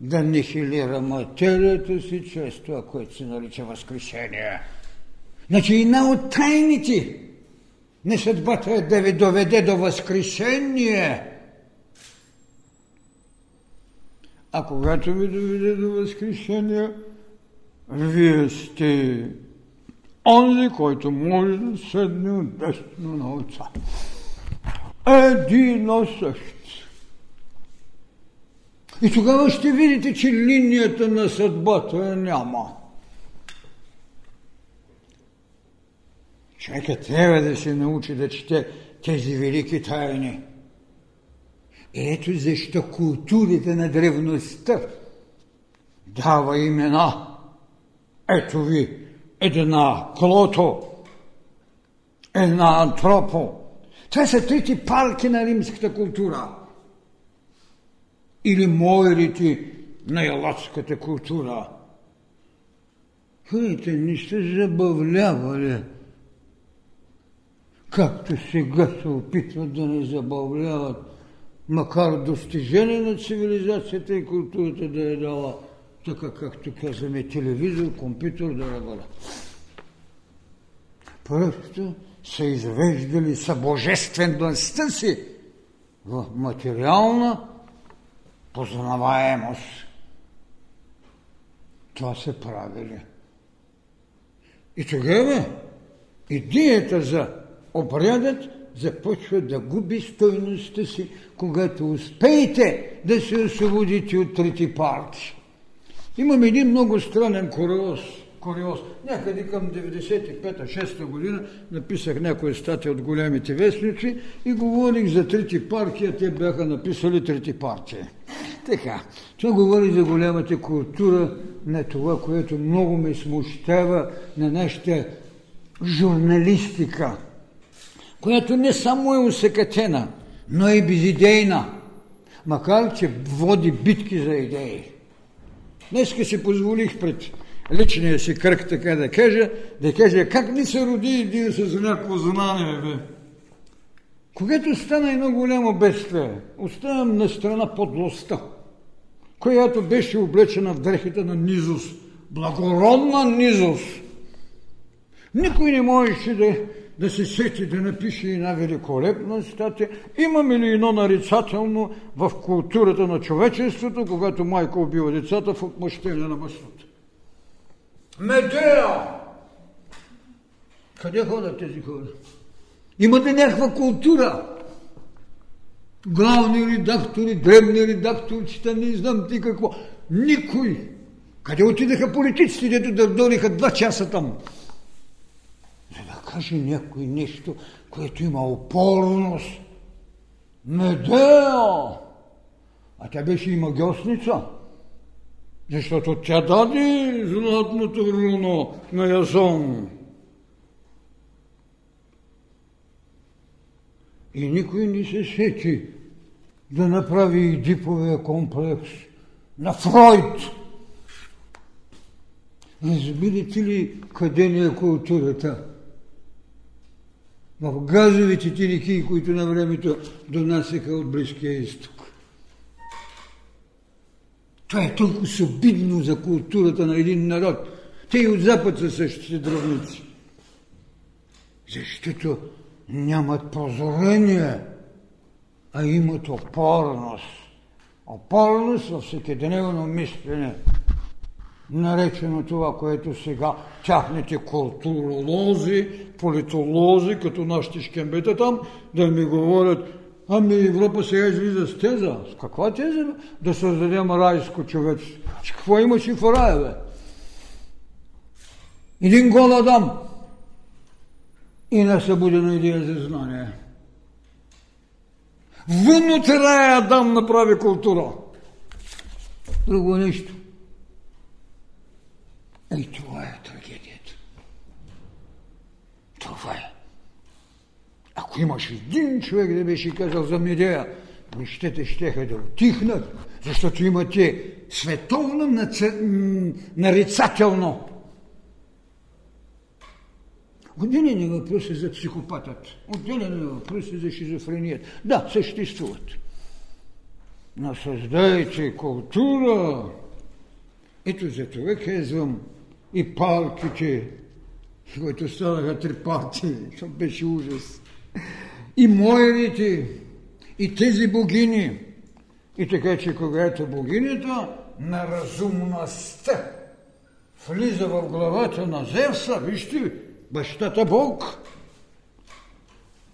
[0.00, 4.60] да нихилира материята си чрез това, което се нарича възкрешение.
[5.50, 7.20] Значи една от тайните
[8.04, 11.37] на съдбата е да ви доведе до възкрешение.
[14.52, 16.90] А когато ви доведе до възкрешение,
[17.88, 19.24] вие сте
[20.26, 23.64] онзи, който може да седне от дестно на Отца.
[25.06, 26.58] Едино същ.
[29.02, 32.76] И тогава ще видите, че линията на съдбата няма.
[36.58, 38.68] Човекът трябва да се научи да чете
[39.04, 40.40] тези велики тайни.
[41.94, 44.80] Ето защо културите на древността
[46.06, 47.36] дава имена.
[48.30, 48.98] Ето ви
[49.40, 50.82] една клото,
[52.34, 53.54] една антропо.
[54.10, 56.54] Това са трите парки на римската култура.
[58.44, 59.72] Или моерите
[60.06, 61.68] на ялатската култура.
[63.44, 65.82] Хвилите, не сте забавлявали
[67.90, 70.96] както сега се опитват да не забавляват,
[71.68, 75.58] макар достижение на цивилизацията и културата да е дала,
[76.04, 79.06] така както казваме, телевизор, компютър да работа.
[81.24, 81.94] Просто
[82.24, 85.24] са извеждали събожествеността си
[86.06, 87.48] в материална
[88.52, 89.86] познаваемост.
[91.94, 93.00] Това се правили.
[94.76, 95.44] И тогава
[96.30, 97.34] идеята за
[97.74, 105.36] обрядът започва да губи стойността си, когато успеете да се освободите от трети парти.
[106.18, 108.00] Имам един много странен куриоз.
[108.40, 108.78] куриоз.
[109.10, 116.16] Някъде към 95-6 година написах някоя статия от големите вестници и говорих за трети партия.
[116.16, 118.08] Те бяха написали трети партия.
[118.66, 119.02] Така,
[119.38, 125.06] това говори за голямата култура на това, което много ме смущава на нашата
[125.84, 127.16] журналистика–
[128.20, 130.08] която не само е усекатена,
[130.50, 131.74] но и безидейна,
[132.46, 134.84] макар че води битки за идеи.
[135.90, 137.30] Днеска си позволих пред
[137.72, 139.50] личния си кръг, така да кажа,
[139.80, 143.02] да кажа как ни се роди един с някакво знание, бе.
[144.34, 148.40] Когато стана едно голямо бедствие, оставям на страна подлостта,
[149.38, 151.94] която беше облечена в дрехите на низост,
[152.30, 154.00] благородна низост.
[155.34, 156.56] Никой не можеше да
[156.98, 159.88] да се сети да напише една великолепна статия.
[160.18, 166.36] Имаме ли едно нарицателно в културата на човечеството, когато майка убива децата в отмъщение на
[166.36, 166.84] бащата?
[168.20, 168.86] Медея!
[171.02, 172.04] Къде ходят тези хора?
[172.98, 174.46] Имате някаква култура.
[176.06, 179.70] Главни редактори, древни редакторчета, не знам ти какво.
[180.10, 180.88] Никой.
[181.42, 184.38] Къде отидаха политиците, дето дърдориха два часа там?
[186.38, 187.56] Каже някой нещо,
[187.90, 189.60] което има опорност.
[190.64, 191.98] Медея!
[192.98, 194.44] А тя беше и магиосница,
[195.70, 199.90] защото тя даде златното руно на Язон.
[204.34, 205.82] И никой не се сети
[206.70, 208.88] да направи и диповия комплекс
[209.58, 210.40] на Фройд.
[212.84, 215.67] Разбирате ли къде ни е културата?
[217.60, 219.96] В газовите тирики, които на времето
[220.28, 221.98] донасяха от Близкия изток.
[224.68, 227.56] Това е толкова обидно за културата на един народ.
[228.10, 230.02] Те и от Запад са същите дръвници.
[231.74, 232.38] Защото
[232.88, 234.58] нямат прозорение,
[235.72, 237.24] а имат опорност.
[238.06, 240.54] Опорност във всекидневно мислене
[241.70, 243.52] наречено това, което сега
[243.84, 245.88] тяхните културолози,
[246.18, 248.60] политолози, като нашите шкембета там,
[248.94, 249.98] да ми говорят
[250.28, 252.18] Ами Европа сега излиза с теза.
[252.32, 253.06] С каква теза?
[253.40, 255.30] Да създадем райско човечество.
[255.42, 256.74] Че какво имаше в рая, бе?
[259.06, 259.98] Един гол Адам
[261.70, 263.52] и на идея за знание.
[265.68, 266.22] Вън
[266.82, 268.12] Адам направи култура.
[269.66, 270.32] Друго нещо.
[272.70, 274.12] Ей, това е трагедията.
[276.18, 276.72] Това е.
[278.14, 280.86] Ако имаш един човек да беше казал за Медея,
[281.38, 283.14] нещата ще да отихнат,
[283.44, 285.68] защото имате световно
[286.76, 287.88] нарицателно.
[290.82, 294.82] Отделен е въпроси за психопатът, отделен е въпроси за шизофреният.
[295.04, 296.06] Да, съществуват.
[297.56, 299.84] Но създайте култура.
[301.04, 302.40] Ето за това казвам
[302.94, 304.08] и палките,
[305.00, 306.54] които станаха три партии.
[306.78, 307.80] Това беше ужас
[308.76, 309.88] и моерите,
[310.58, 311.78] и тези богини.
[312.58, 314.48] И така, че когато богинята
[314.80, 316.50] на разумността
[317.48, 319.92] влиза в главата на Зевса, вижте,
[320.30, 321.24] бащата Бог,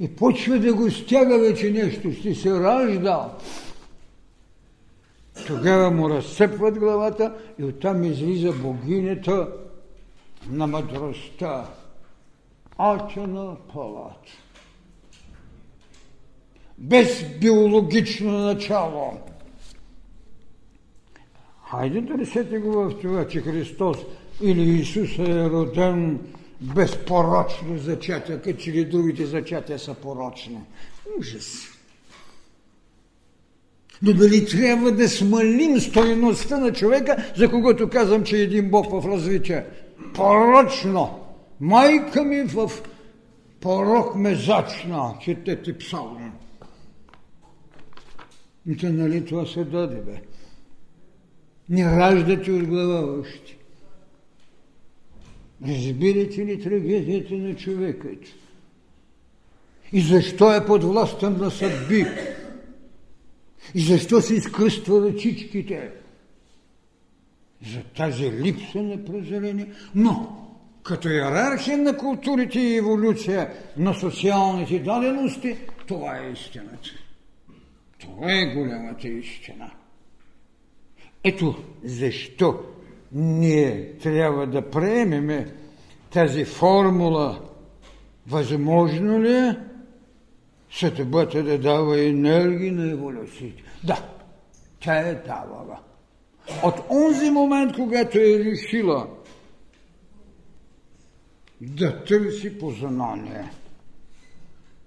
[0.01, 3.33] и почва да го стяга вече нещо, ще се ражда.
[5.47, 9.49] Тогава му разцепват главата и оттам излиза богинята
[10.51, 11.71] на мъдростта.
[12.79, 14.33] Атена палата
[16.79, 19.13] без биологично начало.
[21.71, 23.97] Хайде да търсете го в това, че Христос
[24.43, 26.21] или Исус е роден
[26.61, 30.59] безпорочно зачатие, като че ли другите зачатия са порочни.
[31.19, 31.69] Ужас!
[34.03, 39.09] Но дали трябва да смалим стоеността на човека, за когото казвам, че един Бог в
[39.09, 39.65] развитие?
[40.15, 41.21] Порочно!
[41.61, 42.71] Майка ми в
[43.61, 46.33] порок ме зачна, четете псалм.
[48.67, 50.23] И то, нали, това се даде, бе.
[51.69, 53.57] Не раждате от глава още.
[55.69, 58.21] Разбирате ли трагедията на човекът?
[59.93, 62.07] И защо е под властта на съдби?
[63.75, 65.91] И защо се изкръства ръчичките?
[67.73, 69.67] За тази липса на прозрение.
[69.95, 70.45] Но,
[70.83, 75.57] като иерархия на културите и еволюция на социалните дадености,
[75.87, 76.91] това е истината.
[77.99, 79.71] Това е голямата истина.
[81.25, 82.61] Ето защо
[83.13, 85.55] ние трябва да приемеме
[86.11, 87.41] тази формула.
[88.27, 89.57] Възможно ли е
[90.71, 93.63] съдбата да дава енергия на еволюцията?
[93.85, 94.09] Да,
[94.81, 95.79] тя е давала.
[96.63, 99.09] От онзи момент, когато е решила
[101.61, 103.51] да търси познание,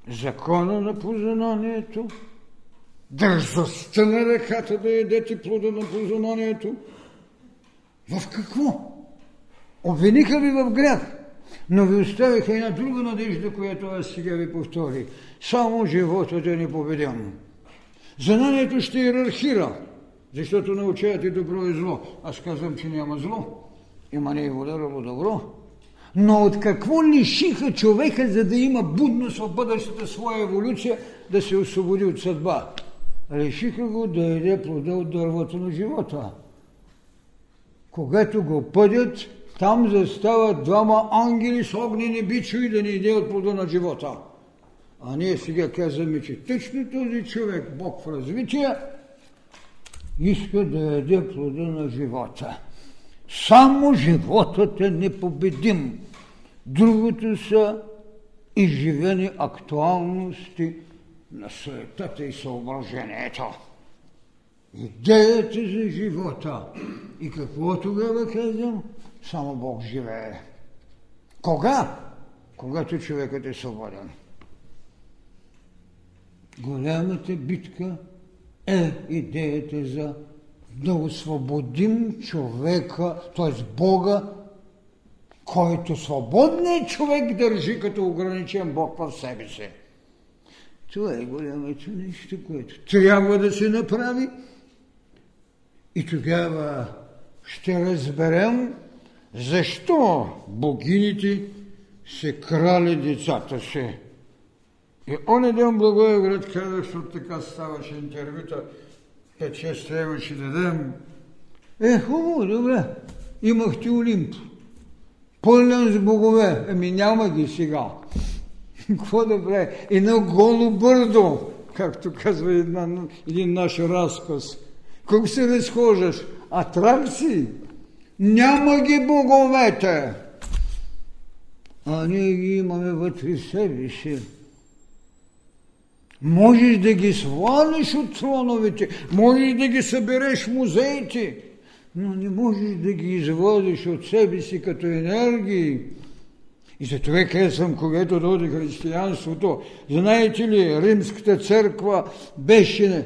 [0.07, 2.07] закона на познанието–
[3.11, 6.75] дързостта на ръката да ядете плода на познанието.
[8.09, 8.93] В какво?
[9.83, 11.17] Обвиниха ви в грях,
[11.69, 15.05] но ви оставиха една друга надежда, която аз сега ви повтори.
[15.41, 17.33] Само животът е непобеден.
[18.19, 19.79] Знанието ще иерархира,
[20.37, 21.99] защото научавате добро и зло.
[22.23, 23.45] Аз казвам, че няма зло.
[24.11, 25.41] Има не и ударово добро.
[26.15, 30.97] Но от какво лишиха човека, за да има будност в бъдещата своя еволюция,
[31.31, 32.73] да се освободи от съдба?
[33.31, 36.31] решиха го да яде плода от дървото на живота.
[37.91, 39.17] Когато го пъдят,
[39.59, 44.11] там застават двама ангели с огнени бичови да не яде от плода на живота.
[45.01, 48.67] А ние сега казваме, че точно този човек, Бог в развитие,
[50.19, 52.59] иска да яде плода на живота.
[53.29, 55.99] Само животът е непобедим.
[56.65, 57.81] Другото са
[58.55, 60.75] изживени актуалности
[61.31, 63.43] на суетата и съображението.
[64.73, 66.65] Идеята за живота.
[67.19, 68.83] И какво тогава казвам?
[69.23, 70.33] Само Бог живее.
[71.41, 71.99] Кога?
[72.57, 74.09] Когато човекът е свободен.
[76.59, 77.97] Голямата битка
[78.67, 80.15] е идеята за
[80.83, 83.63] да освободим човека, т.е.
[83.77, 84.23] Бога,
[85.45, 89.69] който свободният човек държи като ограничен Бог в себе си.
[90.93, 94.29] Това е голямото нещо, което трябва да се направи.
[95.95, 96.85] И тогава
[97.43, 98.73] ще разберем
[99.35, 101.41] защо богините
[102.05, 103.89] се крали децата си.
[105.07, 108.63] И оня ден Благоевград казах, защото така ставаше интервюта,
[109.41, 110.93] 5-6 трябваше да дадем.
[111.81, 112.83] Е, хубаво, добре.
[113.43, 114.35] Имахте Олимп.
[115.41, 116.65] Пълен с богове.
[116.69, 117.85] Ами няма ги сега.
[118.87, 119.67] Какво да прави?
[119.89, 121.51] Едно голо бърдо.
[121.73, 122.87] както казва една,
[123.29, 124.57] един наш разказ.
[125.09, 126.25] Как се разхождаш?
[126.51, 127.47] Атракции?
[128.19, 130.13] Няма ги боговете!
[131.85, 134.19] А ние ги имаме вътре в себе си.
[136.21, 141.37] Можеш да ги свалиш от троновете, можеш да ги събереш в музеите,
[141.95, 145.79] но не можеш да ги изводиш от себе си като енергии.
[146.79, 152.03] И за това казвам, когато доди християнството, знаете ли, Римската църква
[152.37, 153.05] беше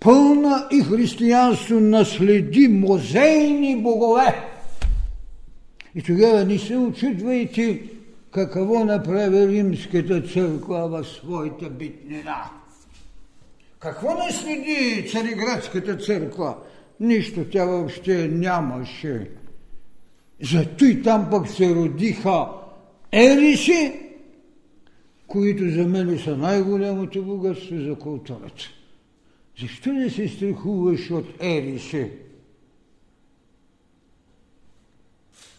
[0.00, 4.34] пълна и християнство наследи музейни богове.
[5.94, 7.80] И тогава не се очудвайте
[8.34, 12.50] какво направи Римската църква в своята битнина.
[13.78, 16.56] Какво наследи Цариградската църква?
[17.00, 19.30] Нищо тя въобще нямаше.
[20.42, 22.48] Зато и там пък се родиха
[23.12, 24.00] ериси,
[25.26, 28.64] които за мен са най-голямото богатство за културата.
[29.60, 32.10] Защо не се страхуваш от ериси?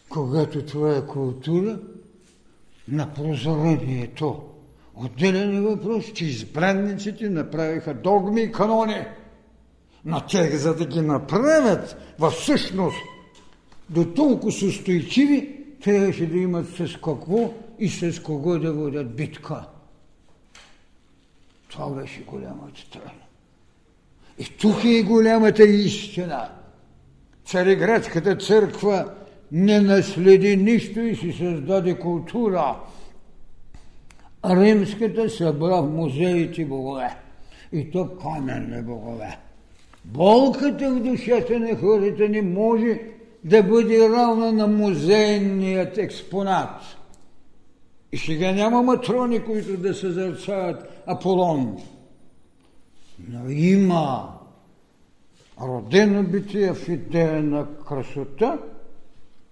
[0.08, 1.78] Когато това е култура
[2.88, 4.42] на прозорението.
[4.94, 9.06] Отделен е въпрос, че избранниците направиха догми и канони.
[10.04, 12.96] На тях, за да ги направят в същност
[13.90, 19.64] до толкова устойчиви, трябваше да имат с какво и с кого да водят битка.
[21.68, 23.10] Това беше голямата тайна.
[24.38, 26.48] И тук е голямата истина.
[27.44, 29.14] Цареградската църква
[29.52, 32.76] не наследи нищо и си създаде култура.
[34.44, 37.16] Римската събра в музеите богове.
[37.72, 39.38] И то каменни богове.
[40.04, 43.00] Болката в душата на хората не може
[43.44, 46.80] да бъде равна на музейният експонат.
[48.12, 51.78] И сега няма матрони, които да съзерцават Аполон.
[53.28, 54.32] Но има
[55.60, 58.58] родено битие в идея на красота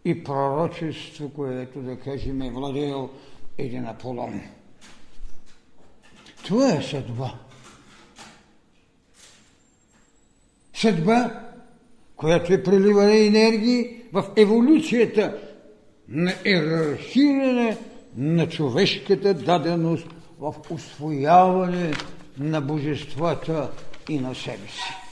[0.04, 3.10] и пророчество, което, да кажем, е владеял
[3.58, 4.40] един Аполон.
[6.46, 7.34] Това е съдба.
[10.74, 11.40] Съдба,
[12.16, 15.38] която е преливане енергии в еволюцията
[16.08, 17.78] на иерархиране
[18.16, 20.06] на човешката даденост
[20.38, 21.92] в освояване
[22.38, 23.70] на божествата
[24.08, 25.03] и на себе си.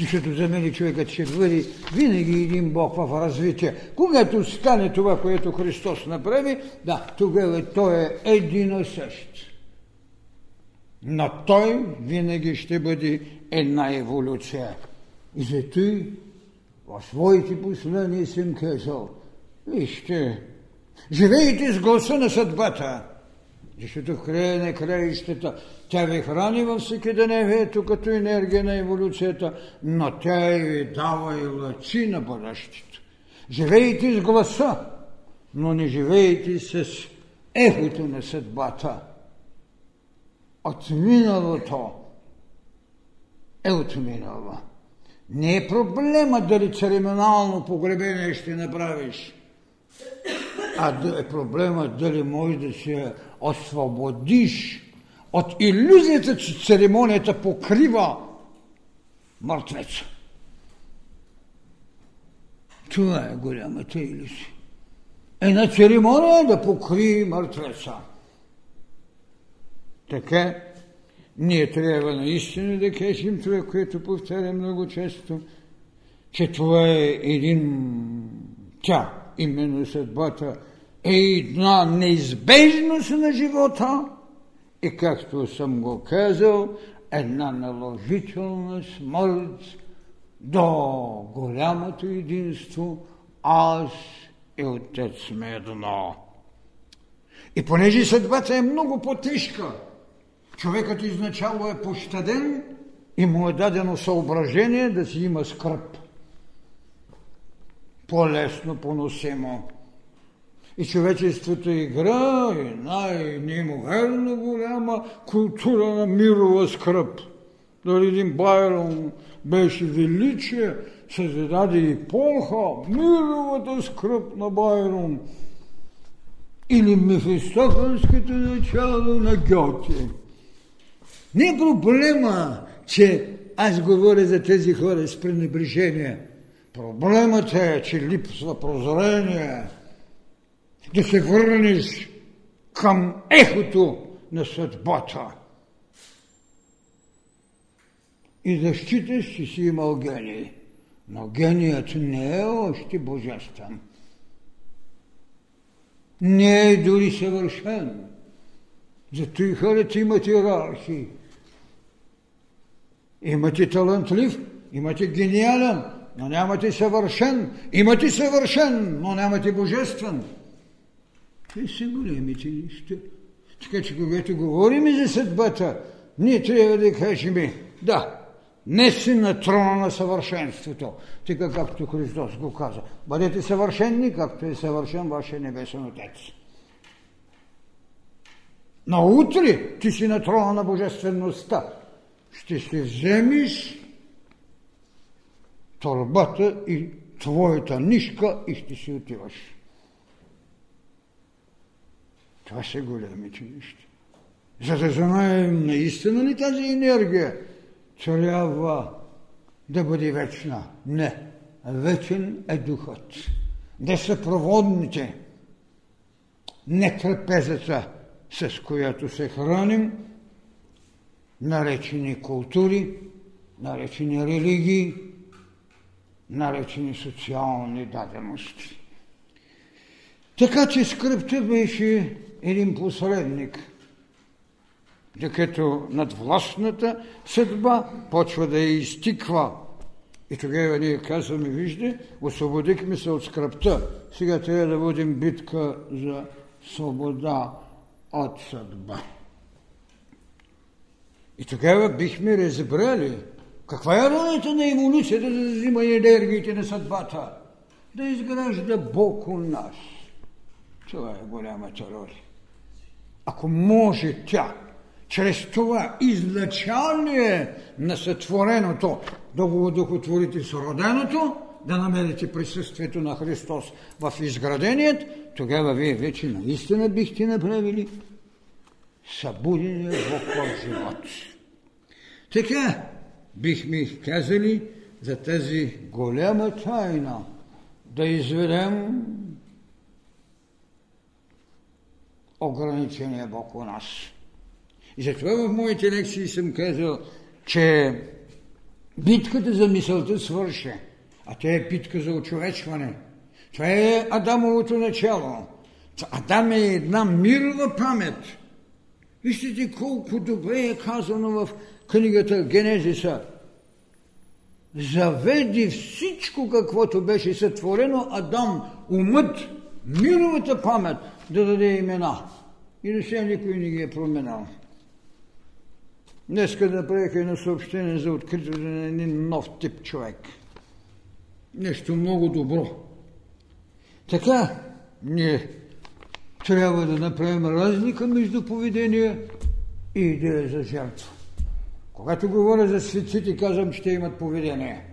[0.00, 3.74] Защото за мен човекът ще бъде винаги един Бог в развитие.
[3.96, 9.28] Когато стане това, което Христос направи, да, тогава той е един и същ.
[11.02, 13.20] Но той винаги ще бъде
[13.50, 14.76] една еволюция.
[15.36, 15.80] И зато
[16.86, 19.10] в своите послания съм казал,
[19.66, 20.42] вижте,
[21.12, 23.02] живеете с гласа на съдбата,
[23.80, 25.56] защото в края на краищата
[25.88, 32.06] тя ви храни във всекидневието като енергия на еволюцията, но тя ви дава и лъчи
[32.06, 33.00] на бъдещето.
[33.50, 34.78] Живейте с гласа,
[35.54, 36.84] но не живейте с
[37.54, 39.00] ехото на съдбата.
[40.64, 41.92] От миналото
[43.64, 44.52] е отминало.
[45.30, 49.34] Не е проблема дали церемонално погребение ще направиш,
[50.78, 54.82] а е проблема дали можеш да се освободиш
[55.32, 58.16] от иллюзията, че церемонията покрива
[59.40, 60.04] мъртвеца.
[62.90, 64.46] Това е голямата иллюзия.
[65.40, 67.94] Една церемония да покри мъртвеца.
[70.10, 70.54] Така,
[71.38, 75.40] ние трябва наистина да кажем това, което повтаря много често,
[76.32, 77.90] че това е един
[78.82, 80.56] тя, именно съдбата,
[81.04, 84.04] е една неизбежност на живота
[84.82, 86.68] и както съм го казал,
[87.12, 89.60] една наложителна смърт
[90.40, 90.66] до
[91.34, 93.06] голямото единство
[93.42, 93.90] аз
[94.58, 96.16] и Отец сме едно.
[97.56, 99.64] И понеже съдбата е много по-тежка,
[100.56, 102.62] човекът изначало е пощаден
[103.16, 105.98] и му е дадено съображение да си има скръп.
[108.06, 109.68] По-лесно поносимо.
[110.78, 117.20] И човечеството игра и най-неимоверно голяма култура на мирова скръп.
[117.84, 119.12] Дали един Байрон
[119.44, 120.74] беше величие,
[121.10, 125.18] създаде епоха, мировата скръп на Байрон.
[126.70, 130.08] Или мефистофелското начало на Гьоте.
[131.34, 136.18] Не е проблема, че аз говоря за тези хора с пренебрежение.
[136.72, 139.62] Проблемът е, че липсва прозрение,
[140.94, 142.08] да се върнеш
[142.72, 145.34] към ехото на съдбата.
[148.46, 150.52] и да считаш, че си имал гений.
[151.08, 153.80] Но геният не е още божествен.
[156.20, 158.04] Не е дори съвършен.
[159.12, 161.06] Зато и хората имат иерархии.
[163.22, 164.38] Имате талантлив,
[164.72, 165.82] имате гениален,
[166.18, 167.50] но нямате съвършен.
[167.72, 170.24] Имате съвършен, но нямате божествен.
[171.56, 172.94] Това са големите неща.
[173.62, 175.80] Така че, когато говорим за съдбата,
[176.18, 177.52] ние трябва да кажем,
[177.82, 178.20] да,
[178.66, 180.92] не си на трона на съвършенството,
[181.26, 182.82] така както Христос го каза.
[183.06, 186.18] Бъдете съвършенни, както е съвършен вашия небесен Отец.
[188.86, 191.72] Но утре ти си на трона на божествеността.
[192.32, 193.80] Ще си вземеш
[195.80, 196.90] торбата и
[197.20, 199.55] твоята нишка и ще си отиваш.
[202.46, 203.82] Това са големите неща.
[204.60, 207.36] За да знаем наистина ли тази енергия
[208.04, 208.94] трябва
[209.68, 210.62] да бъде вечна?
[210.86, 211.26] Не.
[211.64, 213.14] Вечен е духът.
[213.80, 215.14] Да са проводните,
[216.66, 217.88] не трапезата,
[218.30, 219.92] с която се храним,
[221.40, 222.94] наречени култури,
[223.58, 224.94] наречени религии,
[226.30, 228.80] наречени социални дадености.
[230.38, 232.16] Така че скръпта беше
[232.46, 233.58] един посредник,
[235.16, 239.52] докато над властната съдба почва да я изтиква.
[240.30, 246.24] И тогава ние казваме, вижте, освободихме се от скръпта, сега трябва да водим битка за
[246.74, 247.52] свобода
[248.12, 249.02] от съдба.
[251.38, 253.16] И тогава бихме разбрали
[253.66, 257.32] каква е ролята на еволюцията да взима енергиите на съдбата,
[257.94, 259.74] да изгражда Бог у нас.
[260.90, 262.25] Това е голямата роля.
[263.26, 264.54] Ако може тя,
[265.08, 267.48] чрез това излъчание
[267.78, 268.98] на сътвореното,
[269.34, 273.64] да го удохотворите с роденото, да намерите присъствието на Христос
[274.00, 275.04] в изграденият,
[275.36, 277.88] тогава вие вече наистина бихте направили
[279.20, 280.96] събудения Бог в живот.
[282.32, 282.82] Така
[283.36, 284.62] бихме казали
[285.02, 287.24] за тази голяма тайна
[287.86, 289.02] да изведем
[292.40, 293.84] ограничения Бог у нас.
[294.96, 296.98] И затова в моите лекции съм казал,
[297.46, 297.94] че
[298.98, 300.72] битката за мисълта свърши,
[301.26, 302.94] а тя е битка за очовечване.
[303.52, 305.46] Това е Адамовото начало.
[306.10, 308.18] Адам е една мирова памет.
[309.24, 311.48] Вижте колко добре е казано в
[311.88, 313.20] книгата Генезиса.
[314.74, 319.48] Заведи всичко, каквото беше сътворено Адам, умът,
[319.86, 320.96] мировата памет,
[321.30, 322.18] да даде имена.
[322.84, 324.46] И до сега никой не ги е променял.
[326.28, 330.16] Днеска направиха едно съобщение за откритието на един нов тип човек.
[331.54, 332.66] Нещо много добро.
[334.10, 334.60] Така,
[335.02, 335.48] ние
[336.46, 339.18] трябва да направим разлика между поведение
[339.94, 341.10] и идея за жертва.
[341.92, 344.84] Когато говоря за светците, казвам, те имат поведение.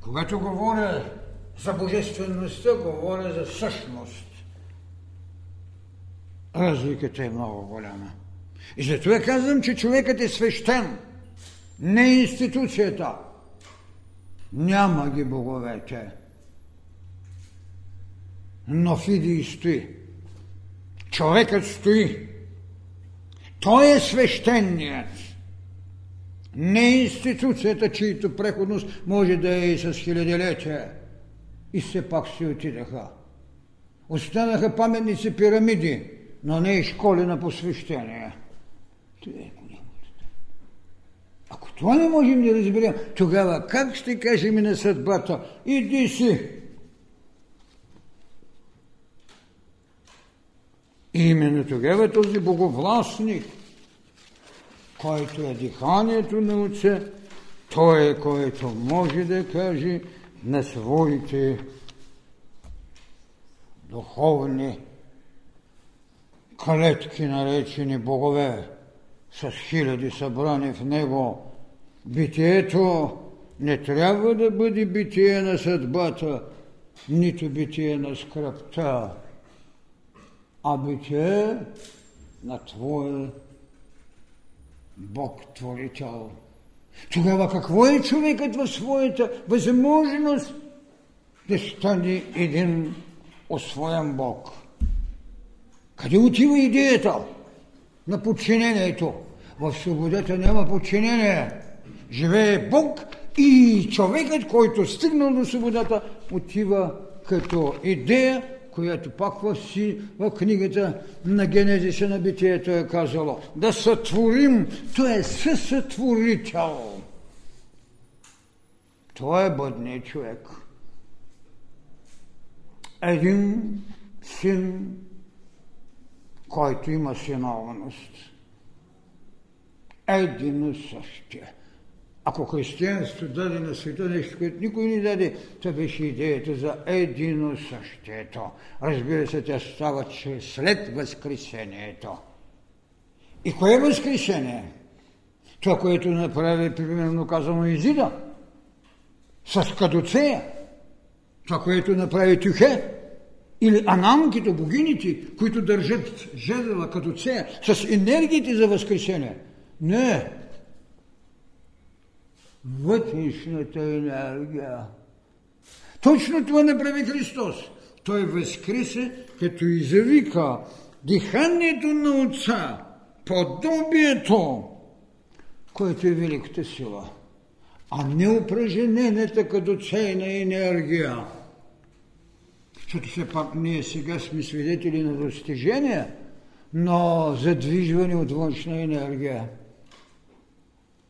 [0.00, 1.12] Когато говоря
[1.58, 4.29] за божествеността, говоря за същност.
[6.56, 8.12] Разликата е много голяма.
[8.76, 10.98] И затова казвам, че човекът е свещен,
[11.80, 13.16] не институцията.
[14.52, 16.10] Няма ги боговете.
[18.68, 19.88] Но Фидий стои.
[21.10, 22.28] Човекът стои.
[23.60, 25.08] Той е свещеният.
[26.56, 30.90] Не институцията, чието преходност може да е и с хилядилетия.
[31.72, 33.08] И все пак си отидаха.
[34.08, 36.10] Останаха паметници пирамиди,
[36.44, 38.32] но не и школи на посвещение.
[39.26, 39.52] Е
[41.50, 45.40] Ако това не можем да разберем, тогава как ще кажем на съдбата?
[45.66, 46.50] Иди си!
[51.14, 53.44] И именно тогава този боговластник,
[55.00, 57.00] който е диханието на Отца,
[57.70, 60.00] той е, който може да каже
[60.44, 61.58] на своите
[63.90, 64.78] духовни
[66.64, 68.68] клетки, наречени богове,
[69.32, 71.52] с хиляди събрани в него.
[72.06, 73.16] Битието
[73.60, 76.42] не трябва да бъде битие на съдбата,
[77.08, 79.10] нито битие на скръпта,
[80.64, 81.56] а битие
[82.44, 83.30] на Твоя
[84.96, 86.30] Бог Творител.
[87.12, 90.54] Тогава какво е човекът в своята възможност
[91.48, 92.94] да стане един
[93.48, 94.50] освоен Бог?
[96.02, 97.14] Къде отива идеята
[98.08, 99.14] на подчинението?
[99.60, 101.50] В свободата няма подчинение.
[102.10, 103.00] живее Бог
[103.38, 106.94] и човекът, който стигнал до свободата, отива
[107.28, 113.72] като идея, която пак в, си, в книгата на Генезиса на битието е казало да
[113.72, 117.02] сътворим, то е съсътворител.
[119.14, 120.48] Това е бъдният човек.
[123.02, 123.62] Един
[124.22, 124.96] син,
[126.50, 128.10] който има синовност.
[130.08, 131.52] Един същия.
[132.24, 137.56] Ако християнство даде на света нещо, което никой не даде, това беше идеята за едино
[137.56, 138.40] същието.
[138.82, 142.18] Разбира се, тя става че след Възкресението.
[143.44, 144.72] И кое е Възкресение?
[145.60, 148.12] Това, което направи, примерно казано, Изида
[149.44, 150.42] с Кадуцея.
[151.46, 152.99] Това, което направи Тюхе.
[153.60, 159.36] Или анамките, богините, които държат жезела Кадуцея с енергиите за Възкресение.
[159.80, 160.30] Не,
[162.64, 164.78] вътрешната енергия.
[166.02, 167.56] Точно това направи Христос.
[168.04, 170.58] Той възкресе, като извика
[171.04, 172.84] диханието на Отца,
[173.24, 174.64] подобието,
[175.72, 177.10] което е великата сила,
[177.90, 181.16] а не упражненията като цейна енергия.
[182.90, 186.06] Защото все пак ние сега сме свидетели на достижения,
[186.74, 189.48] но задвижване от външна енергия.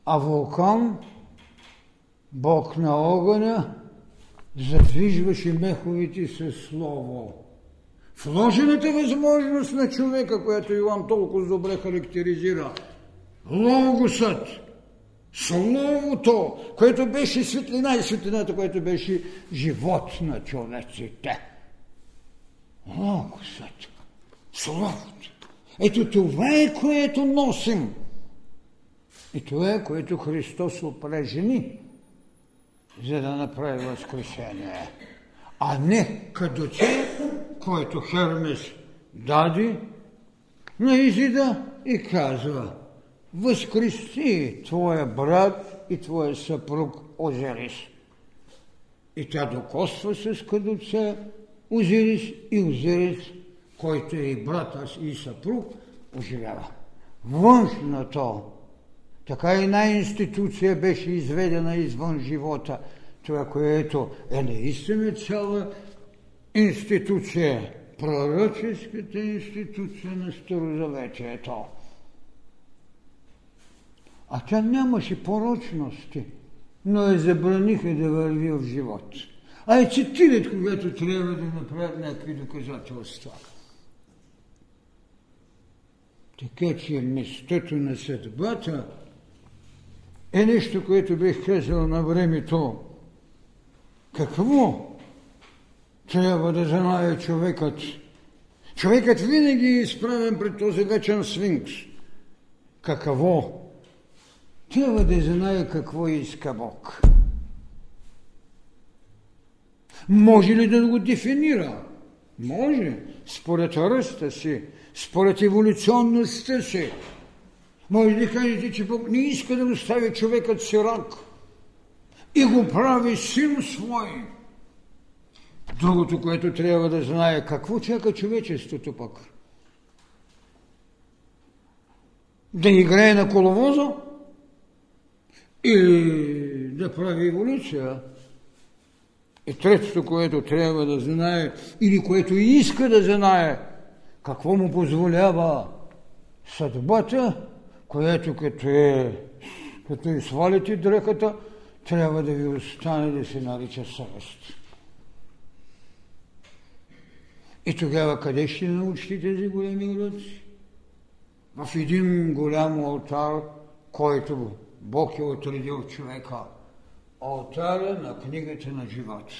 [0.07, 0.99] А вулкан
[2.33, 3.74] Бог на огъня
[4.70, 7.35] задвижваше меховите със слово.
[8.24, 12.72] Вложената възможност на човека, която Иван толкова добре характеризира,
[13.51, 14.47] логосът,
[15.33, 19.22] Словото, което беше светлина и светлината, което беше
[19.53, 21.49] живот на човеците.
[22.99, 23.88] Логосът,
[24.53, 25.30] Словото.
[25.80, 27.95] Ето това е, което носим.
[29.34, 31.78] И това е, което Христос упражни
[33.05, 34.88] за да направи възкресение.
[35.59, 37.09] А не като че,
[37.61, 38.61] който Хермес
[39.14, 39.80] даде
[40.80, 42.72] на Изида и казва
[43.34, 47.72] възкрести твоя брат и твоя съпруг Озерис.
[49.16, 51.16] И тя докосва с кадуце
[51.71, 53.18] Озирис и Озирис,
[53.79, 55.73] който е и брат и съпруг,
[56.18, 56.66] оживява.
[57.25, 58.43] Външното
[59.27, 62.79] така и една институция беше изведена извън живота.
[63.23, 65.73] Това, което е наистина цяла
[66.55, 71.64] институция, пророческата институция на Старозаветието.
[74.31, 76.25] А тя нямаше порочности,
[76.85, 79.14] но я забраниха да върви в живот.
[79.73, 83.31] А е цитират, когато трябва да направят някакви доказателства.
[86.39, 88.87] Така че местото на съдбата–
[90.33, 92.79] е нещо, което бих казал на времето.
[94.16, 94.87] Какво
[96.12, 97.79] трябва да знае човекът?
[98.75, 101.73] Човекът винаги е изправен пред този вечен свинкс.
[102.83, 103.61] Какво?
[104.75, 107.01] Трябва да знае какво иска Бог.
[110.11, 111.83] Може ли да го дефинира?
[112.39, 114.63] Може, според ръста си,
[114.95, 116.93] според еволюционността си,
[117.91, 121.15] може да кажете, че Бог не иска да остави човекът сирак
[122.35, 124.25] и го прави син свой.
[125.81, 129.13] Другото, което трябва да знае, какво чака човечеството пък?
[132.55, 133.93] Да играе на коловоза
[135.65, 138.01] или да прави еволюция?
[139.51, 143.61] И третото, което трябва да знае, или което иска да знае,
[144.22, 145.68] какво му позволява
[146.57, 147.46] съдбата,
[147.88, 149.18] което като е,
[149.88, 151.34] като и свалите дрехата,
[151.88, 154.38] трябва да ви остане да се нарича съвест.
[157.66, 160.42] И тогава къде ще научите тези големи уроци?
[161.57, 163.42] В един голям алтар,
[163.92, 166.36] който Бог е отредил човека.
[167.21, 169.35] Алтаря на книгата на живота.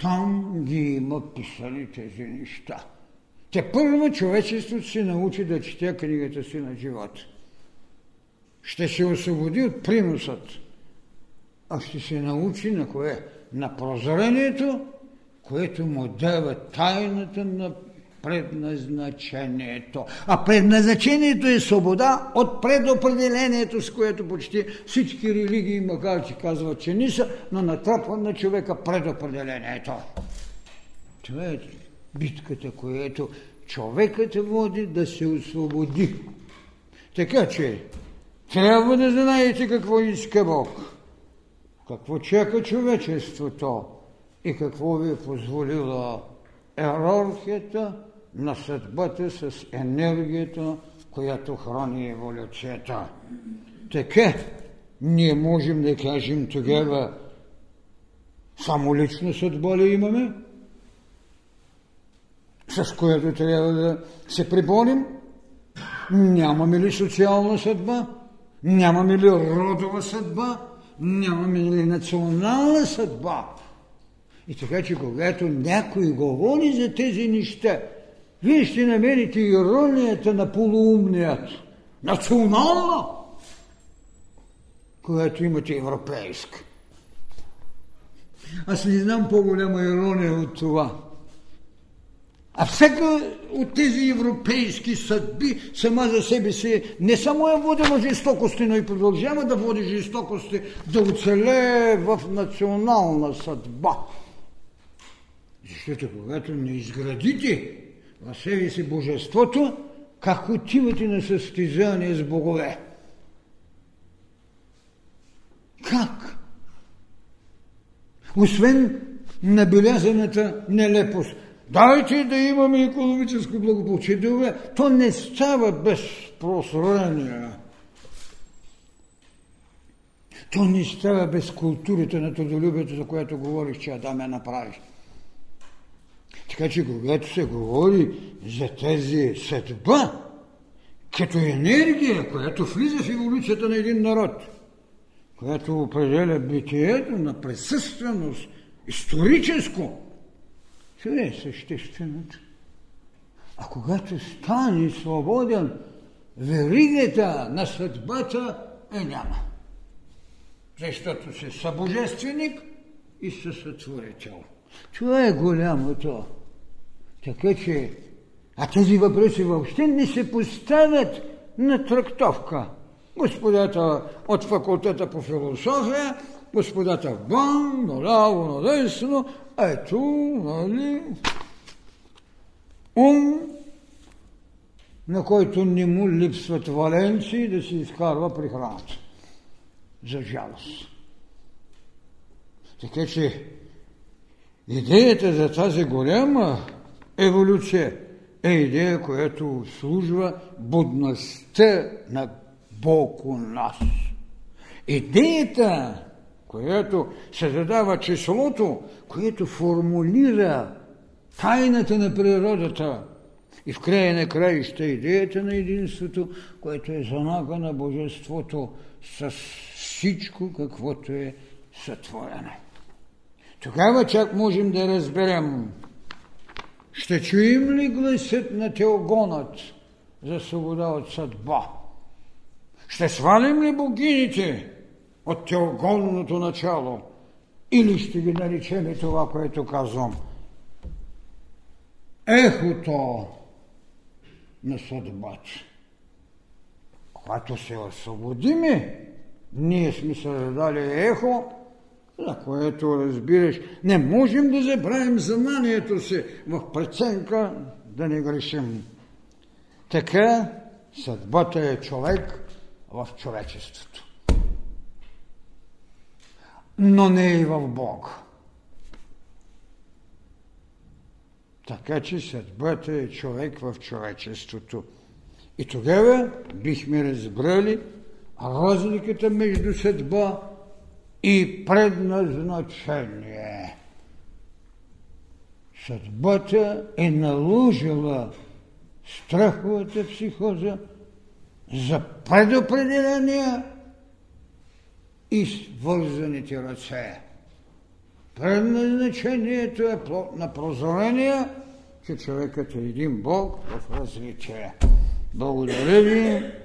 [0.00, 2.84] Там ги има писали тези неща.
[3.52, 7.20] Те първо човечеството се научи да чете книгата си на живота.
[8.62, 10.48] Ще се освободи от приносът,
[11.68, 13.26] а ще се научи на кое?
[13.52, 14.86] На прозрението,
[15.42, 17.74] което му дава тайната на
[18.22, 20.04] предназначението.
[20.26, 26.94] А предназначението е свобода от предопределението, с което почти всички религии, макар че казват, че
[26.94, 29.92] не са, но натрапва на човека предопределението.
[31.22, 31.58] Това е
[32.18, 33.28] битката, която
[33.66, 36.14] човекът води да се освободи.
[37.16, 37.78] Така че
[38.52, 40.68] Трябва да знаете какво иска Бог,
[41.88, 43.84] какво чака човечеството
[44.44, 46.22] и какво ви е позволила
[46.76, 47.96] ерорхията
[48.34, 50.76] на съдбата с енергията,
[51.10, 53.08] която храни еволюцията.
[53.92, 54.34] Така,
[55.00, 57.14] ние можем да кажем тогава,
[58.56, 60.32] само лична съдба ли имаме,
[62.68, 65.06] с която трябва да се приборим?
[66.10, 68.06] Нямаме ли социална съдба?
[68.62, 70.60] Нямаме ли родова съдба?
[71.00, 73.48] Нямаме ли национална съдба?
[74.48, 77.80] И така, че когато някой говори за тези неща,
[78.42, 81.48] вие ще намерите иронията на полуумният.
[82.02, 83.06] Национална!
[85.02, 86.64] Когато имате европейска.
[88.66, 90.96] Аз не знам по-голяма ирония от това.
[92.54, 98.66] А всяка от тези европейски съдби сама за себе си не само е водила жестокости,
[98.66, 103.96] но и продължава да води жестокости, да оцелее в национална съдба.
[105.68, 107.76] Защото когато не изградите
[108.22, 109.76] в себе си божеството,
[110.20, 112.78] как отивате на състезание с богове?
[115.84, 116.36] Как?
[118.36, 119.00] Освен
[119.42, 121.34] набелязаната нелепост.
[121.70, 124.16] Дайте да имаме економическо благополучие.
[124.16, 126.00] Добре, то не става без
[126.40, 127.50] просрение.
[130.52, 134.80] То не става без културата на трудолюбието, за което говорих, че Адам я направи.
[136.50, 138.10] Така че, когато се говори
[138.46, 140.12] за тези съдба,
[141.16, 144.42] като енергия, която влиза в еволюцията на един народ,
[145.36, 148.48] която определя битието на присъственост,
[148.88, 150.00] историческо,
[151.02, 152.38] това е същественото.
[153.56, 155.72] А когато стане свободен,
[156.36, 158.58] веригата на съдбата
[158.94, 159.36] е няма.
[160.80, 162.62] Защото си събожественик
[163.22, 164.42] и съсътворител.
[164.94, 166.24] Това е голямото.
[167.24, 167.90] Така че,
[168.56, 171.22] а тези въпроси въобще не се поставят
[171.58, 172.68] на трактовка.
[173.16, 176.16] Господата от факултета по философия,
[176.54, 180.00] господата в бан, наляво, надесно, ето,
[180.44, 181.02] нали,
[182.96, 183.40] ум,
[185.08, 188.94] на който не му липсват валенции да си изкарва при храната.
[190.10, 190.88] За жалост.
[192.80, 193.44] Така че
[194.68, 196.66] идеята за тази голяма
[197.20, 197.96] еволюция
[198.42, 202.30] е идея, която служва будността на
[202.72, 203.76] Бог у нас.
[204.88, 206.04] Идеята,
[206.48, 210.74] която се задава числото, което формулира
[211.40, 213.02] тайната на природата
[213.66, 216.28] и в края на краища идеята на единството,
[216.60, 218.72] което е знака на Божеството
[219.18, 219.30] с
[219.74, 221.34] всичко, каквото е
[221.84, 222.50] сътворено.
[223.60, 225.70] Тогава чак можем да разберем
[226.92, 229.54] ще чуем ли гласът на Теогонът
[230.22, 231.68] за свобода от съдба?
[232.88, 234.72] Ще свалим ли богините
[235.26, 237.00] от теогонното начало?
[237.72, 240.16] Или ще ги наречем това, което казвам?
[242.26, 243.26] Ехото
[244.64, 245.50] на съдбата.
[247.12, 249.04] Когато се освободиме,
[249.52, 251.52] ние сме създали ехо,
[252.28, 257.54] за което разбираш, не можем да забравим знанието си в преценка
[257.86, 258.84] да не грешим.
[259.88, 260.52] Така
[261.04, 262.40] съдбата е човек
[262.92, 264.04] в човечеството.
[266.78, 268.10] Но не и в Бог.
[271.66, 274.84] Така че съдбата е човек в човечеството.
[275.58, 277.80] И тогава бихме разбрали
[278.42, 280.49] разликата между съдба
[281.22, 283.76] и предназначение.
[285.86, 288.30] Съдбата е наложила
[289.04, 290.78] страховата психоза
[291.72, 293.64] за предопределения
[295.30, 297.20] и свързаните ръце.
[298.34, 299.98] Предназначението е
[300.36, 301.44] на прозорение,
[302.06, 304.74] че човекът е един Бог в развитие.
[305.34, 306.59] Благодаря ви.